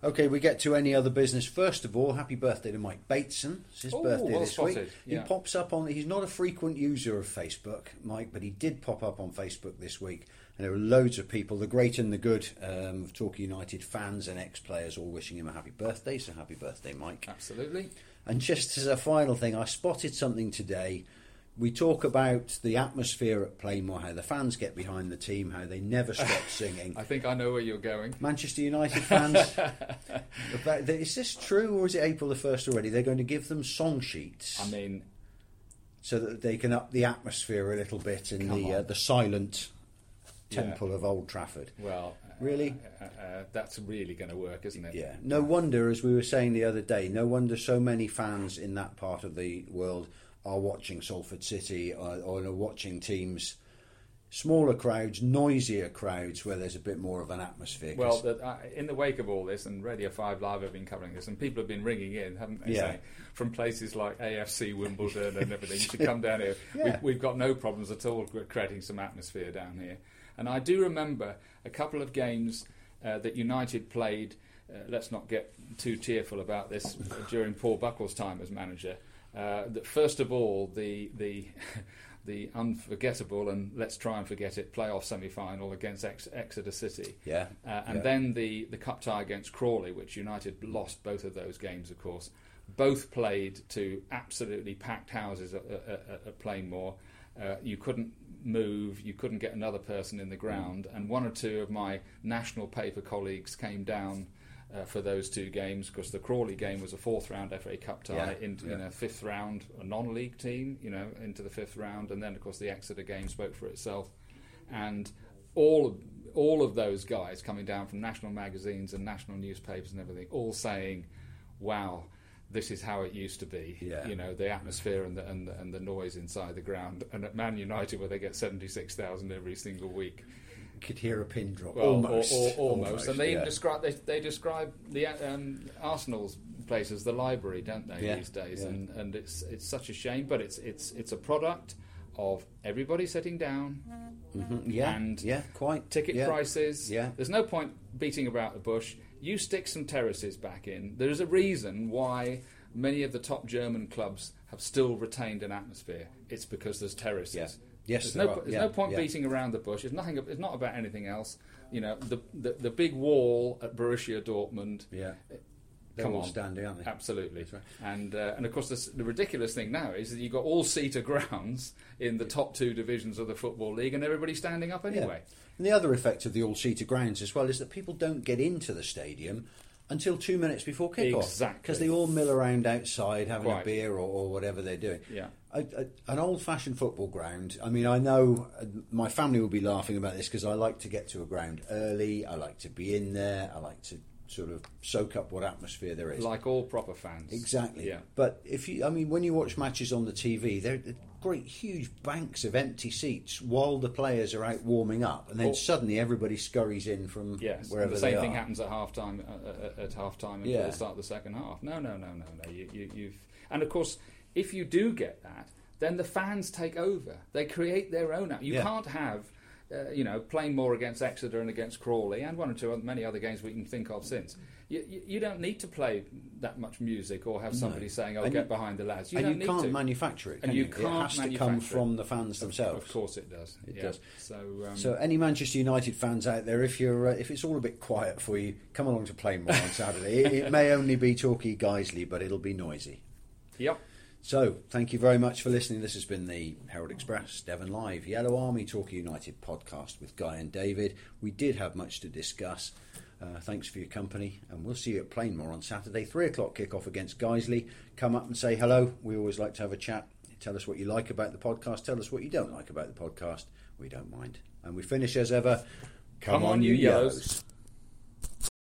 Okay, 0.04 0.28
we 0.28 0.40
get 0.40 0.60
to 0.60 0.76
any 0.76 0.94
other 0.94 1.10
business. 1.10 1.46
First 1.48 1.84
of 1.86 1.96
all, 1.98 2.14
happy 2.14 2.36
birthday 2.36 2.72
to 2.72 2.78
Mike 2.78 3.08
Bateson. 3.08 3.64
It's 3.72 3.82
his 3.84 3.94
Oh, 3.94 4.04
birthday 4.04 4.32
well 4.32 4.40
this 4.42 4.52
spotted, 4.52 4.78
week. 4.78 4.90
yeah. 5.06 5.22
He 5.22 5.28
pops 5.28 5.56
up 5.56 5.74
on. 5.74 5.88
He's 5.88 6.06
not 6.06 6.24
a 6.24 6.28
frequent 6.28 6.78
user 6.78 7.18
of 7.18 7.26
Facebook, 7.28 7.88
Mike, 8.04 8.30
but 8.32 8.44
he 8.44 8.52
did 8.52 8.82
pop 8.82 9.02
up 9.04 9.20
on 9.20 9.32
Facebook 9.32 9.80
this 9.80 10.00
week, 10.02 10.26
and 10.58 10.66
there 10.66 10.72
were 10.72 10.78
loads 10.78 11.18
of 11.18 11.28
people, 11.28 11.58
the 11.58 11.66
great 11.66 11.98
and 11.98 12.14
the 12.14 12.18
good, 12.20 12.48
um, 12.62 13.04
of 13.06 13.14
Torquay 13.14 13.44
United 13.44 13.84
fans 13.84 14.28
and 14.28 14.38
ex-players, 14.38 14.98
all 14.98 15.10
wishing 15.10 15.38
him 15.38 15.48
a 15.48 15.54
happy 15.54 15.72
birthday. 15.72 16.18
So 16.20 16.34
happy 16.34 16.56
birthday, 16.56 16.94
Mike. 16.94 17.26
Absolutely. 17.28 17.90
And 18.28 18.42
just 18.42 18.78
as 18.78 18.86
a 18.88 18.98
final 18.98 19.34
thing, 19.36 19.56
I 19.56 19.66
spotted 19.66 20.14
something 20.14 20.52
today. 20.52 21.06
We 21.58 21.72
talk 21.72 22.04
about 22.04 22.60
the 22.64 22.78
atmosphere 22.78 23.42
at 23.44 23.58
Plainmoor, 23.58 24.02
how 24.02 24.14
the 24.14 24.22
fans 24.22 24.58
get 24.58 24.76
behind 24.76 25.12
the 25.12 25.18
team, 25.18 25.52
how 25.52 25.66
they 25.66 25.80
never 25.80 26.14
stop 26.14 26.30
singing. 26.50 26.96
I 26.98 27.04
think 27.04 27.26
I 27.26 27.34
know 27.34 27.54
where 27.54 27.62
you're 27.62 27.78
going. 27.78 28.16
Manchester 28.20 28.62
United 28.62 29.04
fans, 29.04 29.38
is 30.90 31.16
this 31.16 31.36
true 31.36 31.80
or 31.80 31.86
is 31.86 31.96
it 31.96 32.04
April 32.04 32.30
the 32.30 32.36
1st 32.36 32.74
already? 32.74 32.90
They're 32.90 33.04
going 33.04 33.20
to 33.20 33.24
give 33.24 33.48
them 33.48 33.64
song 33.64 34.02
sheets. 34.02 34.60
I 34.62 34.70
mean, 34.70 35.04
so 36.02 36.20
that 36.20 36.42
they 36.42 36.58
can 36.58 36.74
up 36.74 36.92
the 36.92 37.06
atmosphere 37.06 37.74
a 37.74 37.78
little 37.78 38.00
bit 38.00 38.32
in 38.32 38.50
the 38.50 38.76
uh, 38.76 38.82
the 38.84 38.94
silent 38.94 39.70
temple 40.52 40.90
yeah. 40.90 40.96
of 40.96 41.04
Old 41.04 41.28
Trafford. 41.28 41.72
Well, 41.80 42.16
really, 42.40 42.76
uh, 43.02 43.06
uh, 43.06 43.44
that's 43.54 43.80
really 43.80 44.14
going 44.14 44.30
to 44.30 44.38
work, 44.38 44.66
isn't 44.66 44.86
it? 44.86 44.94
Yeah. 44.94 45.16
No 45.24 45.42
wonder, 45.42 45.90
as 45.90 46.04
we 46.04 46.14
were 46.14 46.22
saying 46.22 46.54
the 46.54 46.66
other 46.66 46.82
day, 46.82 47.08
no 47.08 47.26
wonder 47.26 47.58
so 47.58 47.80
many 47.80 48.08
fans 48.08 48.58
in 48.58 48.76
that 48.76 48.98
part 48.98 49.24
of 49.24 49.36
the 49.36 49.66
world 49.72 50.08
are 50.46 50.60
watching 50.60 51.02
Salford 51.02 51.44
City 51.44 51.94
or, 51.94 52.18
or 52.24 52.44
are 52.44 52.52
watching 52.52 53.00
teams 53.00 53.58
smaller 54.30 54.74
crowds, 54.74 55.22
noisier 55.22 55.88
crowds, 55.88 56.46
where 56.46 56.58
there's 56.58 56.76
a 56.76 56.80
bit 56.80 57.00
more 57.00 57.22
of 57.22 57.30
an 57.30 57.40
atmosphere. 57.40 57.96
Well, 57.98 58.20
the, 58.20 58.38
uh, 58.46 58.58
in 58.76 58.86
the 58.86 58.94
wake 58.94 59.20
of 59.20 59.30
all 59.30 59.46
this, 59.46 59.66
and 59.66 59.84
Radio 59.84 60.10
Five 60.10 60.42
Live 60.42 60.62
have 60.62 60.74
been 60.74 60.86
covering 60.86 61.14
this, 61.14 61.28
and 61.28 61.40
people 61.40 61.62
have 61.62 61.70
been 61.70 61.84
ringing 61.86 62.14
in, 62.14 62.36
haven't 62.36 62.66
they? 62.66 62.74
Yeah. 62.74 62.98
From 63.34 63.52
places 63.52 63.96
like 63.96 64.20
AFC 64.20 64.76
Wimbledon 64.76 65.38
and 65.38 65.54
everything, 65.54 65.78
you 65.78 65.84
should 65.84 66.00
come 66.06 66.22
down 66.22 66.42
here. 66.42 66.58
Yeah. 66.76 66.84
We've, 66.84 67.02
we've, 67.04 67.20
got 67.20 67.38
no 67.38 67.56
problems 67.56 67.92
at 67.92 68.06
all 68.06 68.26
creating 68.50 68.82
some 68.82 69.00
atmosphere 69.00 69.52
down 69.52 69.80
here. 69.82 69.98
And 70.38 70.50
I 70.50 70.60
do 70.60 70.82
remember 70.82 71.36
a 71.64 71.70
couple 71.70 72.02
of 72.02 72.12
games 72.12 72.66
uh, 73.06 73.20
that 73.20 73.38
United 73.38 73.90
played. 73.90 74.36
Uh, 74.70 74.80
let's 74.90 75.12
not 75.12 75.30
get 75.30 75.54
too 75.78 75.96
tearful 75.96 76.42
about 76.42 76.70
this 76.70 76.98
during 77.30 77.54
Paul 77.54 77.78
Buckle's 77.78 78.14
time 78.14 78.40
as 78.42 78.52
manager. 78.52 78.98
Uh, 79.36 79.64
that 79.68 79.86
first 79.86 80.20
of 80.20 80.32
all, 80.32 80.72
the 80.74 81.12
the 81.16 81.48
the 82.26 82.50
unforgettable 82.56 83.50
and 83.50 83.72
let's 83.76 83.98
try 83.98 84.18
and 84.18 84.28
forget 84.28 84.58
it 84.58 84.74
playoff 84.74 85.04
semi-final 85.04 85.72
against 85.72 86.04
Ex- 86.04 86.28
Exeter 86.34 86.72
City. 86.72 87.16
Yeah. 87.24 87.48
Uh, 87.66 87.84
and 87.86 87.98
yeah. 87.98 88.02
then 88.02 88.34
the 88.34 88.66
the 88.66 88.78
cup 88.78 89.02
tie 89.02 89.22
against 89.22 89.52
Crawley, 89.52 89.92
which 89.92 90.16
United 90.16 90.64
lost 90.64 91.04
both 91.04 91.24
of 91.24 91.34
those 91.34 91.58
games, 91.58 91.92
of 91.92 92.02
course. 92.02 92.32
Both 92.78 93.12
played 93.12 93.62
to 93.70 94.02
absolutely 94.12 94.74
packed 94.74 95.12
houses 95.12 95.54
at, 95.54 95.64
at, 95.70 96.22
at 96.26 96.40
Plainmoor. 96.40 96.96
Uh, 97.40 97.56
you 97.62 97.78
couldn't 97.78 98.12
move, 98.44 99.02
you 99.02 99.14
couldn't 99.14 99.40
get 99.40 99.54
another 99.54 99.78
person 99.78 100.20
in 100.20 100.30
the 100.30 100.36
ground, 100.36 100.88
mm. 100.90 100.96
and 100.96 101.10
one 101.10 101.26
or 101.26 101.32
two 101.32 101.62
of 101.62 101.70
my 101.70 102.00
national 102.24 102.68
paper 102.68 103.02
colleagues 103.02 103.56
came 103.56 103.84
down 103.84 104.28
uh, 104.76 104.84
for 104.86 105.02
those 105.02 105.30
two 105.30 105.50
games 105.50 105.90
because 105.90 106.12
the 106.12 106.20
Crawley 106.20 106.56
game 106.56 106.82
was 106.82 106.94
a 106.94 106.98
fourth 106.98 107.30
round 107.30 107.52
FA 107.60 107.78
Cup 107.78 108.04
tie 108.04 108.16
yeah, 108.16 108.34
into 108.42 108.68
yeah. 108.68 108.76
in 108.76 108.82
a 108.82 108.92
fifth 108.92 109.24
round, 109.24 109.66
a 109.80 109.84
non-league 109.84 110.38
team, 110.38 110.78
you 110.82 110.90
know, 110.90 111.08
into 111.24 111.42
the 111.42 111.50
fifth 111.50 111.78
round, 111.78 112.12
and 112.12 112.22
then 112.22 112.36
of 112.36 112.42
course 112.42 112.58
the 112.58 112.70
Exeter 112.70 113.04
game 113.04 113.28
spoke 113.28 113.56
for 113.56 113.68
itself, 113.68 114.10
and 114.72 115.12
all 115.54 115.88
of, 115.88 115.96
all 116.34 116.64
of 116.64 116.76
those 116.76 117.06
guys 117.06 117.42
coming 117.42 117.66
down 117.66 117.88
from 117.88 118.02
national 118.02 118.32
magazines 118.32 118.94
and 118.94 119.06
national 119.06 119.38
newspapers 119.38 119.92
and 119.92 120.02
everything, 120.02 120.28
all 120.32 120.54
saying, 120.54 121.06
"Wow." 121.60 122.06
This 122.52 122.70
is 122.70 122.80
how 122.80 123.02
it 123.02 123.12
used 123.12 123.40
to 123.40 123.48
be, 123.48 123.76
yeah. 123.82 124.08
you 124.08 124.16
know, 124.16 124.36
the 124.36 124.50
atmosphere 124.50 125.04
and 125.04 125.18
the, 125.18 125.28
and 125.28 125.48
the, 125.48 125.60
and 125.60 125.74
the 125.74 125.80
noise 125.80 126.16
inside 126.16 126.54
the 126.54 126.62
ground. 126.62 127.04
And 127.12 127.26
at 127.26 127.36
Man 127.36 127.58
United, 127.58 128.00
where 128.00 128.08
they 128.08 128.20
get 128.20 128.36
seventy 128.36 128.68
six 128.68 128.96
thousand 128.96 129.32
every 129.32 129.56
single 129.56 129.90
week, 129.90 130.24
could 130.82 131.00
hear 131.00 131.22
a 131.22 131.26
pin 131.26 131.54
drop. 131.54 131.76
Well, 131.76 131.88
almost, 131.88 132.34
or, 132.34 132.38
or, 132.38 132.70
almost. 132.70 132.90
almost. 132.90 133.08
And 133.08 133.20
they 133.20 133.34
yeah. 133.34 133.46
describe 133.46 133.82
they, 133.82 133.92
they 133.92 134.20
describe 134.20 134.74
the 134.90 135.08
um, 135.08 135.66
Arsenal's 135.82 136.38
place 136.68 136.92
as 136.92 137.04
the 137.04 137.14
library, 137.14 137.62
don't 137.62 137.88
they? 137.88 138.08
Yeah. 138.08 138.16
These 138.16 138.30
days, 138.30 138.62
yeah. 138.62 138.70
and 138.70 138.90
and 138.90 139.16
it's 139.16 139.42
it's 139.44 139.68
such 139.68 139.90
a 139.90 139.94
shame, 139.94 140.26
but 140.26 140.42
it's 140.42 140.58
it's 140.58 140.92
it's 140.92 141.12
a 141.12 141.18
product 141.18 141.76
of 142.18 142.46
everybody 142.64 143.06
sitting 143.06 143.38
down. 143.38 143.82
Mm-hmm. 144.36 144.70
Yeah, 144.70 144.96
and 144.96 145.22
yeah, 145.22 145.42
quite 145.54 145.90
ticket 145.90 146.28
prices. 146.28 146.90
Yeah, 146.92 147.12
there's 147.16 147.30
no 147.30 147.44
point 147.44 147.74
beating 147.98 148.28
about 148.28 148.54
the 148.54 148.60
bush. 148.60 148.96
You 149.22 149.38
stick 149.38 149.68
some 149.68 149.86
terraces 149.86 150.38
back 150.38 150.68
in. 150.68 150.96
There's 150.98 151.20
a 151.20 151.26
reason 151.26 151.90
why 151.90 152.42
many 152.74 153.04
of 153.04 153.12
the 153.12 153.20
top 153.20 153.46
German 153.46 153.88
clubs 153.88 154.34
have 154.48 154.62
still 154.62 154.98
retained 154.98 155.42
an 155.42 155.52
atmosphere. 155.52 156.10
It's 156.30 156.46
because 156.46 156.80
there's 156.80 156.94
terraces. 156.94 157.58
Yes, 157.86 158.04
there's, 158.04 158.14
there 158.14 158.26
no, 158.26 158.32
are. 158.32 158.36
there's 158.42 158.54
yeah, 158.54 158.62
no 158.62 158.70
point 158.70 158.92
yeah. 158.92 158.98
beating 158.98 159.26
around 159.26 159.52
the 159.54 159.60
bush. 159.60 159.86
It's 159.86 159.94
nothing. 159.94 160.18
It's 160.18 160.40
not 160.40 160.56
about 160.56 160.76
anything 160.76 161.08
else. 161.08 161.38
You 161.72 161.82
know, 161.82 161.98
the 161.98 162.20
the, 162.34 162.56
the 162.60 162.70
big 162.70 162.94
wall 162.94 163.60
at 163.62 163.76
Borussia 163.76 164.22
Dortmund. 164.22 164.86
Yeah, 164.92 165.14
they're 165.96 166.06
come 166.06 166.16
all 166.16 166.24
on, 166.24 166.28
standing, 166.28 166.66
aren't 166.66 166.84
they? 166.84 166.90
Absolutely. 166.90 167.46
Right. 167.52 167.62
And 167.84 168.16
uh, 168.16 168.34
and 168.38 168.46
of 168.46 168.52
course, 168.52 168.70
this, 168.70 168.88
the 168.88 169.04
ridiculous 169.04 169.54
thing 169.54 169.72
now 169.72 169.92
is 169.92 170.12
that 170.12 170.20
you've 170.20 170.32
got 170.32 170.44
all 170.44 170.64
seater 170.64 171.02
grounds 171.30 171.74
in 172.00 172.18
the 172.18 172.26
top 172.26 172.54
two 172.54 172.74
divisions 172.74 173.20
of 173.20 173.28
the 173.28 173.36
football 173.36 173.74
league, 173.74 173.94
and 173.94 174.04
everybody's 174.04 174.40
standing 174.40 174.72
up 174.72 174.86
anyway. 174.86 175.22
Yeah. 175.24 175.36
And 175.58 175.66
the 175.66 175.72
other 175.72 175.94
effect 175.94 176.26
of 176.26 176.34
the 176.34 176.44
all 176.44 176.56
seater 176.56 176.86
grounds 176.86 177.22
as 177.22 177.34
well 177.34 177.50
is 177.50 177.60
that 177.60 177.70
people 177.70 177.94
don't 177.94 178.24
get 178.26 178.40
into 178.40 178.74
the 178.74 178.84
stadium 178.84 179.48
until 179.90 180.18
two 180.18 180.38
minutes 180.38 180.64
before 180.64 180.92
kickoff. 180.92 181.24
Exactly. 181.24 181.60
Because 181.62 181.80
they 181.80 181.90
all 181.90 182.08
mill 182.08 182.30
around 182.30 182.68
outside 182.68 183.28
having 183.28 183.52
Quite. 183.52 183.62
a 183.62 183.66
beer 183.66 183.94
or, 183.94 184.00
or 184.00 184.30
whatever 184.30 184.62
they're 184.62 184.76
doing. 184.76 185.00
Yeah. 185.10 185.28
A, 185.56 185.60
a, 185.60 186.12
an 186.12 186.20
old 186.20 186.42
fashioned 186.42 186.78
football 186.78 187.08
ground. 187.08 187.58
I 187.64 187.70
mean, 187.70 187.88
I 187.88 187.98
know 187.98 188.48
uh, 188.62 188.66
my 188.92 189.08
family 189.10 189.40
will 189.40 189.48
be 189.48 189.62
laughing 189.62 189.96
about 189.98 190.16
this 190.18 190.28
because 190.28 190.44
I 190.46 190.54
like 190.54 190.80
to 190.80 190.90
get 190.90 191.08
to 191.10 191.22
a 191.24 191.26
ground 191.26 191.62
early. 191.72 192.26
I 192.26 192.36
like 192.36 192.60
to 192.60 192.70
be 192.70 192.94
in 192.96 193.14
there. 193.14 193.52
I 193.56 193.60
like 193.60 193.82
to 193.84 194.00
sort 194.28 194.50
of 194.50 194.64
soak 194.82 195.16
up 195.16 195.32
what 195.32 195.44
atmosphere 195.44 195.96
there 195.96 196.12
is. 196.12 196.24
Like 196.24 196.46
all 196.46 196.64
proper 196.64 196.94
fans. 196.94 197.32
Exactly. 197.32 197.88
Yeah. 197.88 198.00
But 198.16 198.42
if 198.44 198.68
you, 198.68 198.86
I 198.86 198.90
mean, 198.90 199.10
when 199.10 199.24
you 199.24 199.34
watch 199.34 199.58
matches 199.58 199.94
on 199.94 200.04
the 200.06 200.12
TV, 200.12 200.62
they're 200.62 200.82
great, 201.22 201.46
huge 201.46 201.90
banks 202.04 202.44
of 202.44 202.54
empty 202.54 202.92
seats 202.92 203.42
while 203.42 203.78
the 203.80 203.90
players 203.90 204.34
are 204.34 204.44
out 204.44 204.62
warming 204.64 205.04
up, 205.04 205.32
and 205.32 205.40
then 205.40 205.56
suddenly 205.56 206.00
everybody 206.00 206.38
scurries 206.38 206.86
in 206.88 207.08
from 207.08 207.38
Yes, 207.40 207.72
wherever 207.72 207.94
the 207.94 208.00
same 208.00 208.20
thing 208.20 208.34
are. 208.34 208.36
happens 208.38 208.60
at 208.60 208.70
half 208.70 208.94
time. 208.94 209.24
Uh, 209.28 209.50
uh, 209.82 209.84
at 209.84 209.94
half 209.94 210.18
time 210.18 210.42
and 210.44 210.52
Yeah. 210.52 210.60
at 210.60 210.72
the 210.72 210.76
start 210.76 210.92
of 210.92 210.98
the 210.98 211.04
second 211.04 211.34
half. 211.36 211.64
No, 211.64 211.80
no, 211.80 211.96
no, 211.98 212.08
no, 212.08 212.26
no. 212.44 212.52
You, 212.52 212.70
you, 212.74 212.92
you've 212.94 213.18
and 213.50 213.62
of 213.64 213.70
course, 213.70 213.98
if 214.36 214.54
you 214.54 214.66
do 214.66 214.94
get 214.94 215.24
that, 215.24 215.50
then 215.80 215.98
the 215.98 216.04
fans 216.04 216.52
take 216.52 216.78
over. 216.78 217.18
They 217.34 217.46
create 217.46 217.92
their 217.92 218.14
own. 218.14 218.32
out- 218.32 218.44
You 218.44 218.54
Yeah. 218.56 218.64
can't 218.64 218.86
have. 218.88 219.32
Uh, 219.74 219.90
you 219.90 220.04
know, 220.04 220.20
Plainmoor 220.20 220.76
against 220.76 221.02
Exeter 221.02 221.42
and 221.42 221.50
against 221.50 221.80
Crawley, 221.80 222.22
and 222.22 222.38
one 222.38 222.52
or 222.52 222.54
two 222.54 222.72
other, 222.72 222.84
many 222.84 223.04
other 223.04 223.18
games 223.18 223.42
we 223.42 223.52
can 223.52 223.66
think 223.66 223.90
of 223.90 224.06
since. 224.06 224.38
You, 224.70 224.84
you, 224.88 225.02
you 225.08 225.20
don't 225.20 225.40
need 225.40 225.60
to 225.62 225.68
play 225.68 226.04
that 226.42 226.60
much 226.60 226.80
music 226.80 227.26
or 227.26 227.42
have 227.42 227.56
somebody 227.56 227.90
saying, 227.90 228.16
"Oh, 228.16 228.24
And 228.24 228.32
get 228.32 228.44
you- 228.44 228.48
behind 228.50 228.78
the 228.78 228.84
lads." 228.84 229.12
You 229.12 229.18
and 229.20 229.42
you 229.42 229.48
can't 229.48 229.64
to. 229.64 229.70
manufacture 229.70 230.34
it. 230.34 230.42
And 230.44 230.52
can 230.52 230.56
you 230.56 230.66
it 230.66 230.72
can't 230.72 231.12
has 231.12 231.18
to 231.18 231.36
come 231.36 231.60
from 231.60 231.96
the 231.96 232.06
fans 232.06 232.40
themselves. 232.40 232.86
Of 232.86 232.92
course, 232.94 233.18
it 233.18 233.28
does. 233.32 233.58
It 233.68 233.78
yeah. 233.78 233.82
does. 233.82 234.00
So, 234.20 234.36
um, 234.70 234.78
So, 234.78 234.94
any 234.94 235.18
Manchester 235.18 235.58
United 235.58 235.96
fans 235.96 236.28
out 236.28 236.46
there, 236.46 236.64
if 236.64 236.80
you're 236.80 237.08
uh, 237.08 237.14
if 237.14 237.32
it's 237.32 237.44
all 237.44 237.58
a 237.58 237.62
bit 237.62 237.80
quiet 237.80 238.22
for 238.22 238.38
you, 238.38 238.54
come 238.74 238.86
along 238.86 239.06
to 239.06 239.14
Plainmoor 239.16 239.50
on 239.64 239.70
Saturday. 239.70 240.24
it, 240.26 240.34
it 240.46 240.52
may 240.52 240.72
only 240.74 240.96
be 240.96 241.16
Torquay 241.16 241.56
Guiseley, 241.56 242.08
but 242.08 242.22
it'll 242.22 242.38
be 242.38 242.54
noisy. 242.54 243.02
yep. 243.58 243.80
So, 244.28 244.56
thank 244.72 244.92
you 244.92 244.98
very 244.98 245.20
much 245.20 245.44
for 245.44 245.52
listening. 245.52 245.82
This 245.82 245.94
has 245.94 246.04
been 246.04 246.26
the 246.26 246.56
Herald 246.66 246.90
Express, 246.90 247.42
Devon 247.42 247.72
Live, 247.72 248.08
Yellow 248.08 248.40
Army 248.40 248.66
Torquay 248.66 248.96
United 248.96 249.40
podcast 249.40 250.02
with 250.02 250.16
Guy 250.16 250.38
and 250.38 250.52
David. 250.52 250.96
We 251.22 251.30
did 251.30 251.58
have 251.58 251.76
much 251.76 252.00
to 252.00 252.08
discuss. 252.08 252.72
Uh, 253.22 253.40
thanks 253.42 253.68
for 253.68 253.78
your 253.78 253.88
company, 253.88 254.42
and 254.50 254.66
we'll 254.66 254.74
see 254.74 254.94
you 254.94 255.02
at 255.02 255.12
Plainmoor 255.12 255.54
on 255.54 255.62
Saturday, 255.62 256.06
three 256.06 256.26
o'clock 256.26 256.56
kick-off 256.56 256.88
against 256.88 257.20
Guiseley. 257.20 257.70
Come 257.98 258.16
up 258.16 258.26
and 258.26 258.36
say 258.36 258.56
hello. 258.56 258.96
We 259.04 259.16
always 259.16 259.38
like 259.38 259.54
to 259.54 259.62
have 259.62 259.74
a 259.74 259.78
chat. 259.78 260.08
Tell 260.40 260.56
us 260.56 260.66
what 260.66 260.80
you 260.80 260.86
like 260.86 261.12
about 261.12 261.32
the 261.32 261.38
podcast. 261.38 261.84
Tell 261.84 262.00
us 262.00 262.12
what 262.12 262.24
you 262.24 262.32
don't 262.32 262.52
like 262.52 262.72
about 262.72 262.96
the 262.96 263.00
podcast. 263.00 263.46
We 263.78 263.90
don't 263.90 264.10
mind. 264.10 264.40
And 264.64 264.76
we 264.76 264.82
finish 264.82 265.16
as 265.18 265.32
ever. 265.32 265.64
Come 266.22 266.44
on, 266.44 266.64
you 266.64 266.74
yellows. 266.74 267.45